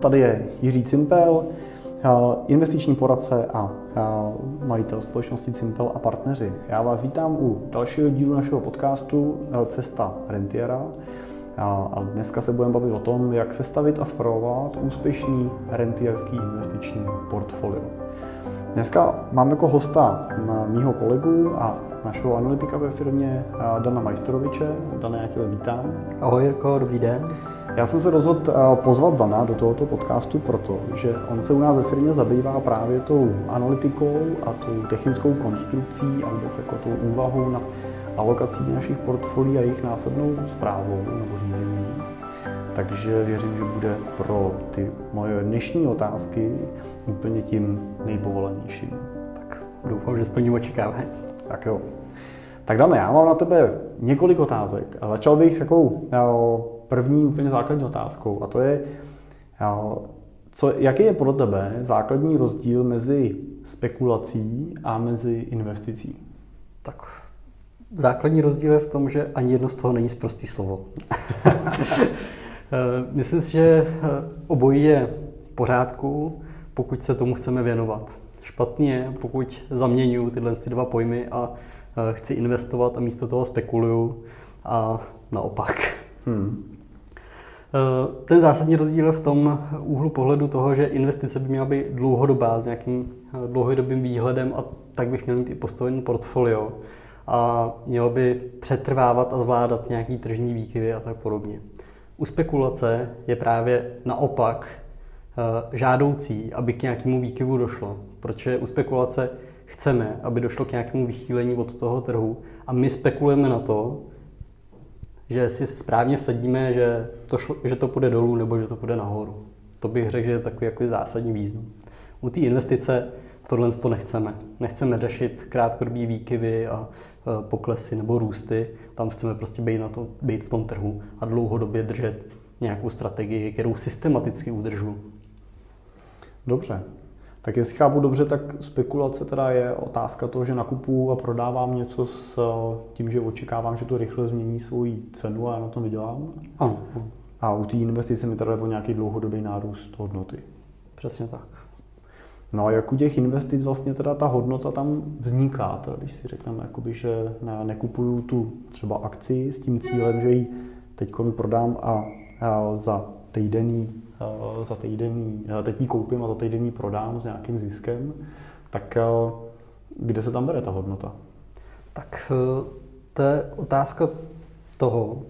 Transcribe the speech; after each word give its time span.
Tady 0.00 0.18
je 0.18 0.46
Jiří 0.62 0.84
Cimpel, 0.84 1.44
eh, 2.02 2.08
investiční 2.46 2.94
poradce 2.94 3.46
a 3.52 3.70
eh, 3.96 4.00
majitel 4.66 5.00
společnosti 5.00 5.52
Cimpel 5.52 5.92
a 5.94 5.98
partneři. 5.98 6.52
Já 6.68 6.82
vás 6.82 7.02
vítám 7.02 7.36
u 7.40 7.62
dalšího 7.70 8.08
dílu 8.08 8.34
našeho 8.34 8.60
podcastu 8.60 9.36
eh, 9.52 9.66
Cesta 9.66 10.12
rentiera. 10.28 10.82
A 11.60 12.02
dneska 12.12 12.40
se 12.40 12.52
budeme 12.52 12.74
bavit 12.74 12.92
o 12.92 12.98
tom, 12.98 13.32
jak 13.32 13.54
sestavit 13.54 13.98
a 13.98 14.04
zpravovat 14.04 14.76
úspěšný 14.82 15.50
rentierský 15.70 16.36
investiční 16.36 17.06
portfolio. 17.30 17.82
Dneska 18.74 19.14
mám 19.32 19.50
jako 19.50 19.68
hosta 19.68 20.28
mýho 20.66 20.92
kolegu 20.92 21.54
a 21.56 21.78
našeho 22.04 22.36
analytika 22.36 22.76
ve 22.76 22.90
firmě 22.90 23.44
Dana 23.82 24.00
Majstoroviče. 24.00 24.66
Dana, 25.00 25.22
já 25.22 25.28
tě 25.28 25.40
vítám. 25.40 25.92
Ahoj 26.20 26.42
Jirko, 26.42 26.78
dobrý 26.78 26.98
den. 26.98 27.28
Já 27.76 27.86
jsem 27.86 28.00
se 28.00 28.10
rozhodl 28.10 28.50
eh, 28.50 28.76
pozvat 28.76 29.14
Dana 29.14 29.44
do 29.44 29.54
tohoto 29.54 29.86
podcastu 29.86 30.38
proto, 30.38 30.78
že 30.94 31.14
on 31.30 31.44
se 31.44 31.52
u 31.52 31.58
nás 31.58 31.76
ve 31.76 31.82
firmě 31.82 32.12
zabývá 32.12 32.60
právě 32.60 33.00
tou 33.00 33.32
analytikou 33.48 34.18
a 34.46 34.52
tou 34.52 34.82
technickou 34.90 35.34
konstrukcí 35.34 36.06
a 36.24 36.30
vůbec 36.30 36.56
jako 36.56 36.76
tou 36.76 36.90
úvahou 36.90 37.48
na 37.48 37.60
alokací 38.16 38.58
našich 38.74 38.96
portfolií 38.96 39.58
a 39.58 39.60
jejich 39.60 39.82
následnou 39.82 40.36
zprávou 40.52 40.96
nebo 41.18 41.38
řízení. 41.38 41.86
Takže 42.74 43.24
věřím, 43.24 43.56
že 43.56 43.64
bude 43.64 43.96
pro 44.16 44.52
ty 44.70 44.90
moje 45.12 45.42
dnešní 45.42 45.86
otázky 45.86 46.58
úplně 47.06 47.42
tím 47.42 47.96
nejpovolenějším. 48.04 48.98
Tak 49.34 49.58
doufám, 49.84 50.18
že 50.18 50.24
splním 50.24 50.54
očekávání. 50.54 51.08
Tak 51.48 51.66
jo. 51.66 51.80
Tak 52.64 52.78
Dane, 52.78 52.96
já 52.96 53.12
mám 53.12 53.26
na 53.26 53.34
tebe 53.34 53.80
několik 53.98 54.38
otázek 54.38 54.96
a 55.00 55.08
začal 55.08 55.36
bych 55.36 55.58
takovou 55.58 56.08
eh, 56.12 56.77
první 56.88 57.24
úplně 57.24 57.50
základní 57.50 57.84
otázkou 57.84 58.42
a 58.42 58.46
to 58.46 58.60
je, 58.60 58.84
co, 60.50 60.72
jaký 60.78 61.02
je 61.02 61.12
podle 61.12 61.32
tebe 61.32 61.76
základní 61.80 62.36
rozdíl 62.36 62.84
mezi 62.84 63.36
spekulací 63.64 64.74
a 64.84 64.98
mezi 64.98 65.32
investicí? 65.50 66.16
Tak 66.82 67.02
základní 67.96 68.40
rozdíl 68.40 68.72
je 68.72 68.78
v 68.78 68.90
tom, 68.90 69.10
že 69.10 69.26
ani 69.34 69.52
jedno 69.52 69.68
z 69.68 69.76
toho 69.76 69.92
není 69.92 70.08
zprostý 70.08 70.46
slovo. 70.46 70.84
Myslím 73.12 73.40
si, 73.40 73.50
že 73.50 73.86
obojí 74.46 74.84
je 74.84 75.08
v 75.52 75.54
pořádku, 75.54 76.42
pokud 76.74 77.02
se 77.02 77.14
tomu 77.14 77.34
chceme 77.34 77.62
věnovat. 77.62 78.18
Špatně 78.42 78.94
je, 78.94 79.14
pokud 79.20 79.62
zaměňuji 79.70 80.30
tyhle 80.30 80.54
ty 80.54 80.70
dva 80.70 80.84
pojmy 80.84 81.26
a 81.28 81.50
chci 82.12 82.34
investovat 82.34 82.96
a 82.96 83.00
místo 83.00 83.28
toho 83.28 83.44
spekuluju 83.44 84.22
a 84.64 85.00
naopak. 85.32 85.94
Hmm. 86.26 86.77
Eh, 87.74 88.24
ten 88.24 88.40
zásadní 88.40 88.76
rozdíl 88.76 89.06
je 89.06 89.12
v 89.12 89.20
tom 89.20 89.68
úhlu 89.80 90.10
pohledu 90.10 90.48
toho, 90.48 90.74
že 90.74 90.84
investice 90.84 91.38
by 91.38 91.48
měla 91.48 91.66
být 91.66 91.86
dlouhodobá 91.90 92.60
s 92.60 92.64
nějakým 92.64 93.12
eh, 93.34 93.48
dlouhodobým 93.48 94.02
výhledem 94.02 94.54
a 94.56 94.64
tak 94.94 95.08
bych 95.08 95.26
měl 95.26 95.36
mít 95.36 95.50
i 95.50 95.54
postavený 95.54 96.02
portfolio 96.02 96.72
a 97.26 97.70
mělo 97.86 98.10
by 98.10 98.40
přetrvávat 98.60 99.32
a 99.32 99.38
zvládat 99.38 99.88
nějaký 99.88 100.18
tržní 100.18 100.54
výkyvy 100.54 100.92
a 100.92 101.00
tak 101.00 101.16
podobně. 101.16 101.60
U 102.16 102.24
spekulace 102.24 103.10
je 103.26 103.36
právě 103.36 103.90
naopak 104.04 104.68
eh, 104.68 105.76
žádoucí, 105.76 106.52
aby 106.52 106.72
k 106.72 106.82
nějakému 106.82 107.20
výkyvu 107.20 107.58
došlo, 107.58 107.96
protože 108.20 108.58
u 108.58 108.66
spekulace 108.66 109.30
chceme, 109.64 110.20
aby 110.22 110.40
došlo 110.40 110.64
k 110.64 110.72
nějakému 110.72 111.06
vychýlení 111.06 111.54
od 111.54 111.74
toho 111.74 112.00
trhu 112.00 112.36
a 112.66 112.72
my 112.72 112.90
spekulujeme 112.90 113.48
na 113.48 113.58
to, 113.58 114.00
že 115.30 115.48
si 115.48 115.66
správně 115.66 116.18
sadíme, 116.18 116.72
že 116.72 117.10
to, 117.26 117.38
šlo, 117.38 117.56
že 117.64 117.76
to 117.76 117.88
půjde 117.88 118.10
dolů 118.10 118.36
nebo 118.36 118.58
že 118.58 118.66
to 118.66 118.76
půjde 118.76 118.96
nahoru. 118.96 119.46
To 119.80 119.88
bych 119.88 120.10
řekl, 120.10 120.26
že 120.26 120.32
je 120.32 120.38
takový 120.38 120.66
jako 120.66 120.88
zásadní 120.88 121.32
význam. 121.32 121.64
U 122.20 122.30
té 122.30 122.40
investice 122.40 123.08
tohle 123.46 123.72
to 123.72 123.88
nechceme. 123.88 124.34
Nechceme 124.60 124.98
řešit 124.98 125.46
krátkodobý 125.48 126.06
výkyvy 126.06 126.66
a 126.66 126.88
e, 126.88 127.42
poklesy 127.42 127.96
nebo 127.96 128.18
růsty. 128.18 128.68
Tam 128.94 129.10
chceme 129.10 129.34
prostě 129.34 129.62
být, 129.62 129.78
na 129.78 129.88
to, 129.88 130.08
být 130.22 130.44
v 130.44 130.48
tom 130.48 130.64
trhu 130.64 131.02
a 131.20 131.26
dlouhodobě 131.26 131.82
držet 131.82 132.26
nějakou 132.60 132.90
strategii, 132.90 133.52
kterou 133.52 133.76
systematicky 133.76 134.50
udržu. 134.50 134.98
Dobře. 136.46 136.82
Tak 137.42 137.56
jestli 137.56 137.74
chápu 137.74 138.00
dobře, 138.00 138.24
tak 138.24 138.40
spekulace 138.60 139.24
teda 139.24 139.50
je 139.50 139.72
otázka 139.74 140.28
toho, 140.28 140.44
že 140.44 140.54
nakupuju 140.54 141.10
a 141.10 141.16
prodávám 141.16 141.74
něco 141.74 142.06
s 142.06 142.38
tím, 142.92 143.10
že 143.10 143.20
očekávám, 143.20 143.76
že 143.76 143.84
to 143.84 143.98
rychle 143.98 144.28
změní 144.28 144.60
svoji 144.60 145.02
cenu 145.12 145.48
a 145.48 145.54
já 145.54 145.60
na 145.60 145.68
tom 145.68 145.82
vydělám. 145.82 146.32
Ano. 146.58 146.78
A 147.40 147.52
u 147.54 147.64
té 147.64 147.76
investice 147.76 148.26
mi 148.26 148.36
teda 148.36 148.54
o 148.54 148.66
nějaký 148.66 148.94
dlouhodobý 148.94 149.40
nárůst 149.40 149.98
hodnoty. 149.98 150.38
Přesně 150.94 151.26
tak. 151.26 151.46
No 152.52 152.66
a 152.66 152.70
jak 152.70 152.92
u 152.92 152.96
těch 152.96 153.18
investic 153.18 153.62
vlastně 153.62 153.94
teda 153.94 154.14
ta 154.14 154.26
hodnota 154.26 154.70
tam 154.70 155.02
vzniká, 155.20 155.80
teda 155.84 155.96
když 155.96 156.12
si 156.12 156.28
řekneme, 156.28 156.58
jakoby, 156.62 156.94
že 156.94 157.34
ne, 157.42 157.64
nekupuju 157.64 158.20
tu 158.20 158.52
třeba 158.72 158.96
akci 158.96 159.52
s 159.52 159.60
tím 159.60 159.80
cílem, 159.80 160.20
že 160.20 160.30
ji 160.30 160.50
teď 160.94 161.10
prodám 161.36 161.76
a, 161.82 162.04
a 162.40 162.76
za 162.76 163.04
týdenní 163.32 164.02
Eh, 164.02 164.07
za 164.62 164.74
týden, 164.74 165.38
teď 165.62 165.80
ji 165.80 165.86
koupím 165.86 166.24
a 166.24 166.28
za 166.28 166.34
týden 166.34 166.64
ji 166.64 166.70
prodám 166.70 167.20
s 167.20 167.24
nějakým 167.24 167.58
ziskem, 167.58 168.14
tak 168.70 168.98
kde 169.96 170.22
se 170.22 170.30
tam 170.30 170.46
bere 170.46 170.62
ta 170.62 170.70
hodnota? 170.70 171.12
Tak 171.92 172.32
to 173.12 173.22
je 173.22 173.44
otázka 173.56 174.08
toho, 174.76 175.22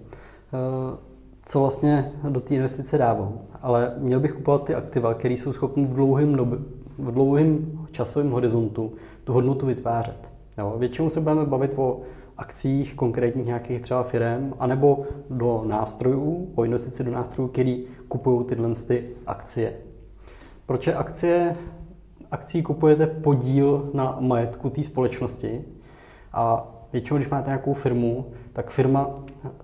co 1.46 1.60
vlastně 1.60 2.12
do 2.28 2.40
té 2.40 2.54
investice 2.54 2.98
dávám. 2.98 3.38
Ale 3.62 3.94
měl 3.98 4.20
bych 4.20 4.32
kupovat 4.32 4.64
ty 4.64 4.74
aktiva, 4.74 5.14
které 5.14 5.34
jsou 5.34 5.52
schopny 5.52 5.84
v 5.84 5.94
dlouhém, 5.94 6.34
doby, 6.34 6.56
v 6.98 7.12
dlouhém 7.12 7.78
časovém 7.90 8.30
horizontu 8.30 8.92
tu 9.24 9.32
hodnotu 9.32 9.66
vytvářet. 9.66 10.28
Jo? 10.58 10.74
Většinou 10.78 11.10
se 11.10 11.20
budeme 11.20 11.46
bavit 11.46 11.72
o 11.76 12.00
akcích 12.36 12.94
konkrétních 12.94 13.46
nějakých 13.46 13.82
třeba 13.82 14.02
firm, 14.02 14.54
anebo 14.58 15.02
do 15.30 15.64
nástrojů, 15.66 16.48
o 16.54 16.64
investici 16.64 17.04
do 17.04 17.10
nástrojů, 17.10 17.48
který 17.48 17.84
kupují 18.08 18.44
tyhle 18.44 18.74
ty 18.74 19.08
akcie. 19.26 19.72
Proč 20.66 20.86
je 20.86 20.94
akcie? 20.94 21.56
Akcí 22.30 22.62
kupujete 22.62 23.06
podíl 23.06 23.90
na 23.94 24.16
majetku 24.20 24.70
té 24.70 24.84
společnosti 24.84 25.64
a 26.32 26.74
většinou, 26.92 27.18
když 27.18 27.28
máte 27.28 27.48
nějakou 27.48 27.74
firmu, 27.74 28.26
tak 28.52 28.70
firma, 28.70 29.10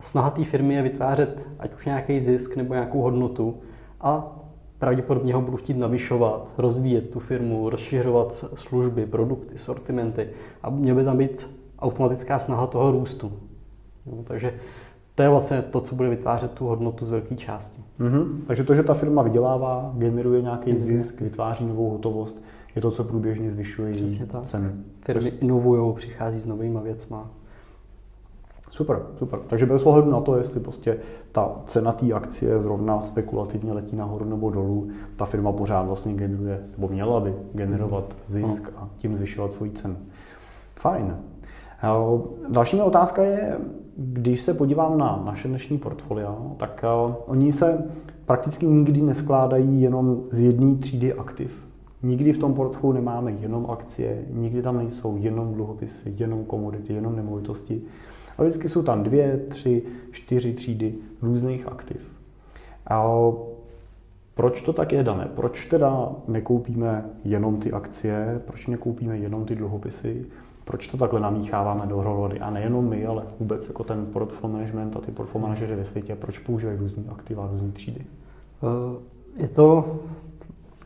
snaha 0.00 0.30
té 0.30 0.44
firmy 0.44 0.74
je 0.74 0.82
vytvářet 0.82 1.48
ať 1.58 1.74
už 1.74 1.86
nějaký 1.86 2.20
zisk 2.20 2.56
nebo 2.56 2.74
nějakou 2.74 3.00
hodnotu 3.02 3.60
a 4.00 4.36
pravděpodobně 4.78 5.34
ho 5.34 5.40
budu 5.40 5.56
chtít 5.56 5.76
navyšovat, 5.76 6.52
rozvíjet 6.58 7.10
tu 7.10 7.20
firmu, 7.20 7.70
rozšiřovat 7.70 8.32
služby, 8.54 9.06
produkty, 9.06 9.58
sortimenty 9.58 10.28
a 10.62 10.70
měl 10.70 10.96
by 10.96 11.04
tam 11.04 11.16
být 11.16 11.50
automatická 11.78 12.38
snaha 12.38 12.66
toho 12.66 12.90
růstu. 12.90 13.32
No, 14.06 14.22
takže 14.24 14.54
to 15.14 15.22
je 15.22 15.28
vlastně 15.28 15.62
to, 15.62 15.80
co 15.80 15.94
bude 15.94 16.08
vytvářet 16.08 16.50
tu 16.50 16.66
hodnotu 16.66 17.04
z 17.04 17.10
velké 17.10 17.34
části. 17.34 17.82
Mm-hmm. 18.00 18.40
Takže 18.46 18.64
to, 18.64 18.74
že 18.74 18.82
ta 18.82 18.94
firma 18.94 19.22
vydělává, 19.22 19.92
generuje 19.96 20.42
nějaký 20.42 20.72
mm-hmm. 20.72 20.78
zisk, 20.78 21.20
vytváří 21.20 21.66
novou 21.66 21.90
hotovost, 21.90 22.42
je 22.74 22.82
to, 22.82 22.90
co 22.90 23.04
průběžně 23.04 23.50
zvyšuje 23.50 23.90
její 23.92 24.20
cenu. 24.44 24.70
Firmy 25.00 25.28
inovují, 25.28 25.94
přichází 25.94 26.40
s 26.40 26.46
novými 26.46 26.78
věcma. 26.82 27.30
Super, 28.70 29.02
super. 29.18 29.40
Takže 29.46 29.66
bez 29.66 29.82
ohledu 29.82 30.10
na 30.10 30.20
to, 30.20 30.36
jestli 30.36 30.60
prostě 30.60 30.98
ta 31.32 31.56
cena 31.66 31.92
té 31.92 32.12
akcie 32.12 32.60
zrovna 32.60 33.02
spekulativně 33.02 33.72
letí 33.72 33.96
nahoru 33.96 34.24
nebo 34.24 34.50
dolů, 34.50 34.88
ta 35.16 35.24
firma 35.24 35.52
pořád 35.52 35.82
vlastně 35.82 36.14
generuje, 36.14 36.60
nebo 36.76 36.88
měla 36.88 37.20
by 37.20 37.34
generovat 37.52 38.04
mhm. 38.04 38.16
zisk 38.26 38.72
a 38.76 38.88
tím 38.98 39.16
zvyšovat 39.16 39.52
svoji 39.52 39.70
cenu. 39.70 39.96
Fajn. 40.76 41.16
Další 42.48 42.80
otázka 42.80 43.22
je, 43.22 43.58
když 43.96 44.40
se 44.40 44.54
podívám 44.54 44.98
na 44.98 45.22
naše 45.24 45.48
dnešní 45.48 45.78
portfolia, 45.78 46.36
tak 46.56 46.84
eh, 46.84 47.14
oni 47.26 47.52
se 47.52 47.90
prakticky 48.26 48.66
nikdy 48.66 49.02
neskládají 49.02 49.82
jenom 49.82 50.22
z 50.30 50.40
jedné 50.40 50.74
třídy 50.74 51.14
aktiv. 51.14 51.64
Nikdy 52.02 52.32
v 52.32 52.38
tom 52.38 52.54
portfoliu 52.54 52.92
nemáme 52.92 53.32
jenom 53.32 53.66
akcie, 53.70 54.24
nikdy 54.30 54.62
tam 54.62 54.76
nejsou 54.76 55.16
jenom 55.16 55.54
dluhopisy, 55.54 56.14
jenom 56.18 56.44
komodity, 56.44 56.92
jenom 56.92 57.16
nemovitosti. 57.16 57.82
A 58.38 58.42
vždycky 58.42 58.68
jsou 58.68 58.82
tam 58.82 59.02
dvě, 59.02 59.36
tři, 59.48 59.82
čtyři 60.10 60.52
třídy 60.52 60.94
různých 61.22 61.68
aktiv. 61.68 62.16
A 62.86 63.06
proč 64.34 64.60
to 64.60 64.72
tak 64.72 64.92
je 64.92 65.02
dané? 65.02 65.28
Proč 65.34 65.66
teda 65.66 66.12
nekoupíme 66.28 67.04
jenom 67.24 67.56
ty 67.56 67.72
akcie? 67.72 68.40
Proč 68.46 68.66
nekoupíme 68.66 69.18
jenom 69.18 69.44
ty 69.44 69.54
dluhopisy? 69.54 70.26
Proč 70.64 70.86
to 70.86 70.96
takhle 70.96 71.20
namícháváme 71.20 71.86
dohromady. 71.86 72.40
A 72.40 72.50
nejenom 72.50 72.88
my, 72.88 73.06
ale 73.06 73.22
vůbec 73.40 73.68
jako 73.68 73.84
ten 73.84 74.06
portfolio 74.06 74.56
management 74.56 74.96
a 74.96 75.00
ty 75.00 75.12
portfolio 75.12 75.42
manažery 75.42 75.76
ve 75.76 75.84
světě, 75.84 76.16
proč 76.16 76.38
používají 76.38 76.78
různé 76.78 77.02
aktiva, 77.08 77.48
různé 77.52 77.72
třídy? 77.72 78.00
Eh, 78.62 79.42
je 79.42 79.48
to, 79.48 79.98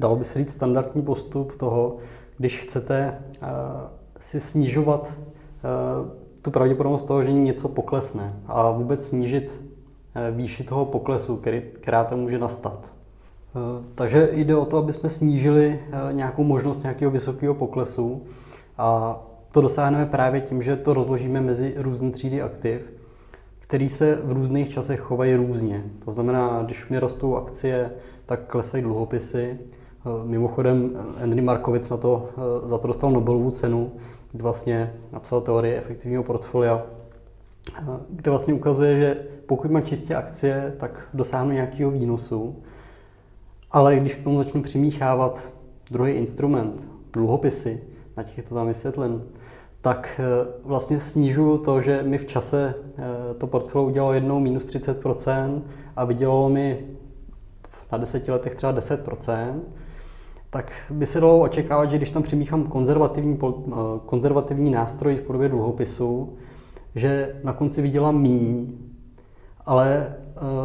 dalo 0.00 0.16
by 0.16 0.24
se 0.24 0.38
říct, 0.38 0.52
standardní 0.52 1.02
postup 1.02 1.56
toho, 1.56 1.96
když 2.38 2.58
chcete 2.58 3.18
eh, 3.42 3.46
si 4.20 4.40
snižovat 4.40 5.14
eh, 5.14 6.42
tu 6.42 6.50
pravděpodobnost 6.50 7.02
toho, 7.02 7.22
že 7.22 7.32
něco 7.32 7.68
poklesne 7.68 8.36
a 8.46 8.70
vůbec 8.70 9.06
snížit 9.06 9.60
výši 10.30 10.64
toho 10.64 10.84
poklesu, 10.84 11.36
který, 11.36 11.62
která 11.72 12.04
tam 12.04 12.20
může 12.20 12.38
nastat. 12.38 12.92
Takže 13.94 14.28
jde 14.32 14.56
o 14.56 14.64
to, 14.64 14.76
aby 14.76 14.92
jsme 14.92 15.10
snížili 15.10 15.80
nějakou 16.12 16.44
možnost 16.44 16.82
nějakého 16.82 17.10
vysokého 17.10 17.54
poklesu 17.54 18.22
a 18.78 19.18
to 19.52 19.60
dosáhneme 19.60 20.06
právě 20.06 20.40
tím, 20.40 20.62
že 20.62 20.76
to 20.76 20.94
rozložíme 20.94 21.40
mezi 21.40 21.74
různé 21.76 22.10
třídy 22.10 22.42
aktiv, 22.42 22.92
které 23.58 23.88
se 23.88 24.18
v 24.24 24.32
různých 24.32 24.68
časech 24.68 25.00
chovají 25.00 25.34
různě. 25.34 25.84
To 26.04 26.12
znamená, 26.12 26.62
když 26.64 26.88
mi 26.88 26.98
rostou 26.98 27.36
akcie, 27.36 27.90
tak 28.26 28.46
klesají 28.46 28.82
dluhopisy. 28.82 29.58
Mimochodem, 30.24 30.90
Andrew 31.22 31.44
Markovic 31.44 31.90
na 31.90 31.96
to, 31.96 32.28
za 32.64 32.78
to 32.78 32.86
dostal 32.86 33.10
Nobelovu 33.10 33.50
cenu, 33.50 33.92
kdy 34.32 34.42
vlastně 34.42 34.92
napsal 35.12 35.40
teorii 35.40 35.74
efektivního 35.74 36.22
portfolia, 36.22 36.82
kde 38.10 38.30
vlastně 38.30 38.54
ukazuje, 38.54 39.00
že 39.00 39.16
pokud 39.46 39.70
mám 39.70 39.82
čistě 39.82 40.14
akcie, 40.14 40.74
tak 40.78 41.08
dosáhnu 41.14 41.52
nějakého 41.52 41.90
výnosu, 41.90 42.62
ale 43.70 43.96
když 43.96 44.14
k 44.14 44.22
tomu 44.22 44.38
začnu 44.38 44.62
přimíchávat 44.62 45.52
druhý 45.90 46.12
instrument, 46.12 46.88
dluhopisy, 47.12 47.82
na 48.16 48.22
těch 48.22 48.36
je 48.36 48.42
to 48.42 48.54
tam 48.54 48.66
vysvětlen, 48.66 49.22
tak 49.82 50.20
eh, 50.20 50.46
vlastně 50.64 51.00
snižuju 51.00 51.58
to, 51.58 51.80
že 51.80 52.02
mi 52.02 52.18
v 52.18 52.26
čase 52.26 52.74
eh, 52.98 53.02
to 53.38 53.46
portfolio 53.46 53.86
udělalo 53.86 54.12
jednou 54.12 54.40
minus 54.40 54.66
30% 54.66 55.62
a 55.96 56.04
vydělalo 56.04 56.48
mi 56.48 56.78
na 57.92 57.98
deseti 57.98 58.30
letech 58.30 58.54
třeba 58.54 58.72
10%, 58.72 59.60
tak 60.50 60.72
by 60.90 61.06
se 61.06 61.20
dalo 61.20 61.40
očekávat, 61.40 61.90
že 61.90 61.96
když 61.96 62.10
tam 62.10 62.22
přimíchám 62.22 62.64
konzervativní, 62.64 63.38
eh, 63.42 63.74
konzervativní 64.06 64.70
nástroj 64.70 65.16
v 65.16 65.22
podobě 65.22 65.48
dluhopisu, 65.48 66.36
že 66.94 67.40
na 67.44 67.52
konci 67.52 67.82
vydělám 67.82 68.22
míň, 68.22 68.72
ale 69.66 70.14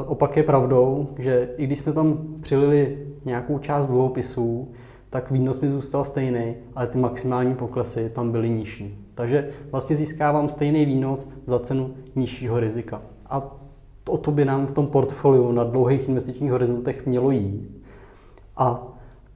opak 0.08 0.38
je 0.38 0.44
pravdou, 0.44 1.08
že 1.20 1.50
i 1.58 1.68
když 1.68 1.80
jsme 1.80 1.94
tam 1.94 2.18
přilili 2.42 3.08
nějakou 3.26 3.60
část 3.60 3.88
dluhopisů, 3.88 4.72
tak 5.10 5.32
výnos 5.32 5.62
mi 5.62 5.70
zůstal 5.70 6.06
stejný, 6.06 6.56
ale 6.76 6.88
ty 6.88 6.98
maximální 6.98 7.56
poklesy 7.56 8.10
tam 8.10 8.32
byly 8.32 8.50
nižší. 8.50 9.03
Takže 9.16 9.50
vlastně 9.72 9.96
získávám 9.96 10.50
stejný 10.50 10.86
výnos 10.86 11.30
za 11.46 11.60
cenu 11.60 11.94
nižšího 12.16 12.60
rizika. 12.60 13.02
A 13.26 13.42
o 14.10 14.18
to 14.18 14.32
by 14.32 14.46
nám 14.46 14.66
v 14.66 14.72
tom 14.72 14.88
portfoliu 14.88 15.52
na 15.52 15.64
dlouhých 15.64 16.08
investičních 16.10 16.52
horizontech 16.52 17.06
mělo 17.06 17.32
jít. 17.32 17.82
A 18.58 18.88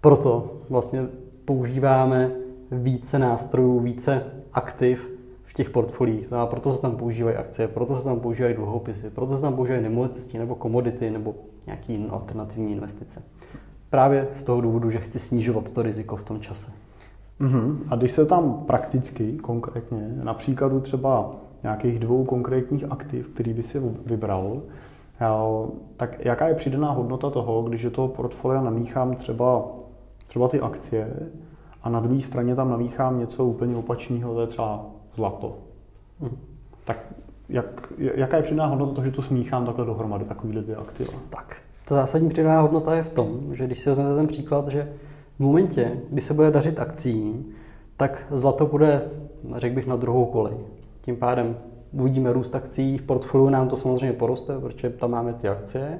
proto 0.02 0.62
vlastně 0.70 1.08
používáme 1.46 2.32
více 2.72 3.20
nástrojů, 3.20 3.80
více 3.80 4.24
aktiv 4.54 5.12
v 5.44 5.54
těch 5.54 5.70
portfoliích. 5.70 6.34
A 6.34 6.46
proto 6.46 6.74
se 6.74 6.82
tam 6.82 6.96
používají 6.96 7.36
akcie, 7.36 7.68
proto 7.68 7.96
se 7.96 8.04
tam 8.04 8.20
používají 8.20 8.56
dluhopisy, 8.56 9.10
proto 9.10 9.36
se 9.36 9.42
tam 9.42 9.56
používají 9.56 9.84
nemovitosti 9.84 10.40
nebo 10.40 10.56
komodity 10.56 11.12
nebo 11.12 11.36
nějaké 11.66 12.00
alternativní 12.10 12.72
investice. 12.72 13.24
Právě 13.90 14.28
z 14.34 14.44
toho 14.44 14.62
důvodu, 14.62 14.92
že 14.92 15.00
chci 15.00 15.20
snižovat 15.20 15.72
to 15.72 15.82
riziko 15.82 16.16
v 16.16 16.24
tom 16.24 16.40
čase. 16.40 16.72
Uh-huh. 17.42 17.78
A 17.90 17.96
když 17.96 18.12
se 18.12 18.26
tam 18.26 18.64
prakticky, 18.68 19.34
konkrétně, 19.34 20.10
na 20.24 20.34
příkladu 20.34 20.80
třeba 20.80 21.32
nějakých 21.64 22.00
dvou 22.00 22.26
konkrétních 22.26 22.92
aktiv, 22.92 23.28
který 23.28 23.54
by 23.54 23.64
si 23.64 23.82
vybral, 24.06 24.62
tak 25.98 26.26
jaká 26.26 26.48
je 26.48 26.56
přidaná 26.56 26.92
hodnota 26.92 27.30
toho, 27.30 27.64
když 27.64 27.84
do 27.84 27.92
toho 27.92 28.08
portfolia 28.08 28.62
namíchám 28.62 29.16
třeba, 29.16 29.66
třeba 30.28 30.48
ty 30.48 30.60
akcie 30.60 31.14
a 31.84 31.90
na 31.90 32.00
druhé 32.00 32.22
straně 32.22 32.56
tam 32.56 32.70
namíchám 32.70 33.20
něco 33.20 33.46
úplně 33.46 33.76
opačného, 33.76 34.34
to 34.34 34.42
je 34.42 34.48
třeba 34.48 34.86
zlato. 35.16 35.58
Uh-huh. 36.22 36.38
Tak 36.86 36.98
jak, 37.50 37.94
jaká 37.98 38.38
je 38.38 38.44
přidaná 38.44 38.66
hodnota 38.66 38.94
toho, 38.94 39.06
že 39.06 39.12
to 39.12 39.22
smíchám 39.22 39.66
takhle 39.66 39.86
dohromady, 39.86 40.26
takovýhle 40.26 40.62
dvě 40.62 40.76
aktiva? 40.76 41.14
Tak 41.30 41.62
ta 41.86 41.96
zásadní 41.96 42.30
přidaná 42.30 42.62
hodnota 42.62 42.96
je 42.96 43.04
v 43.04 43.10
tom, 43.10 43.40
že 43.52 43.66
když 43.66 43.80
si 43.80 43.90
vezmete 43.90 44.16
ten 44.16 44.28
příklad, 44.28 44.68
že 44.68 44.94
v 45.38 45.40
momentě, 45.40 45.92
kdy 46.10 46.22
se 46.22 46.34
bude 46.34 46.52
dařit 46.52 46.80
akcí, 46.80 47.46
tak 47.98 48.28
zlato 48.32 48.66
bude, 48.66 49.02
řekl 49.56 49.76
bych, 49.76 49.88
na 49.88 49.96
druhou 49.96 50.26
kolej. 50.26 50.54
Tím 51.02 51.16
pádem 51.16 51.58
uvidíme 51.92 52.34
růst 52.34 52.56
akcí, 52.56 52.98
v 52.98 53.02
portfoliu 53.02 53.50
nám 53.50 53.70
to 53.70 53.76
samozřejmě 53.76 54.14
poroste, 54.14 54.60
protože 54.60 54.90
tam 54.90 55.12
máme 55.12 55.34
ty 55.34 55.48
akcie. 55.48 56.00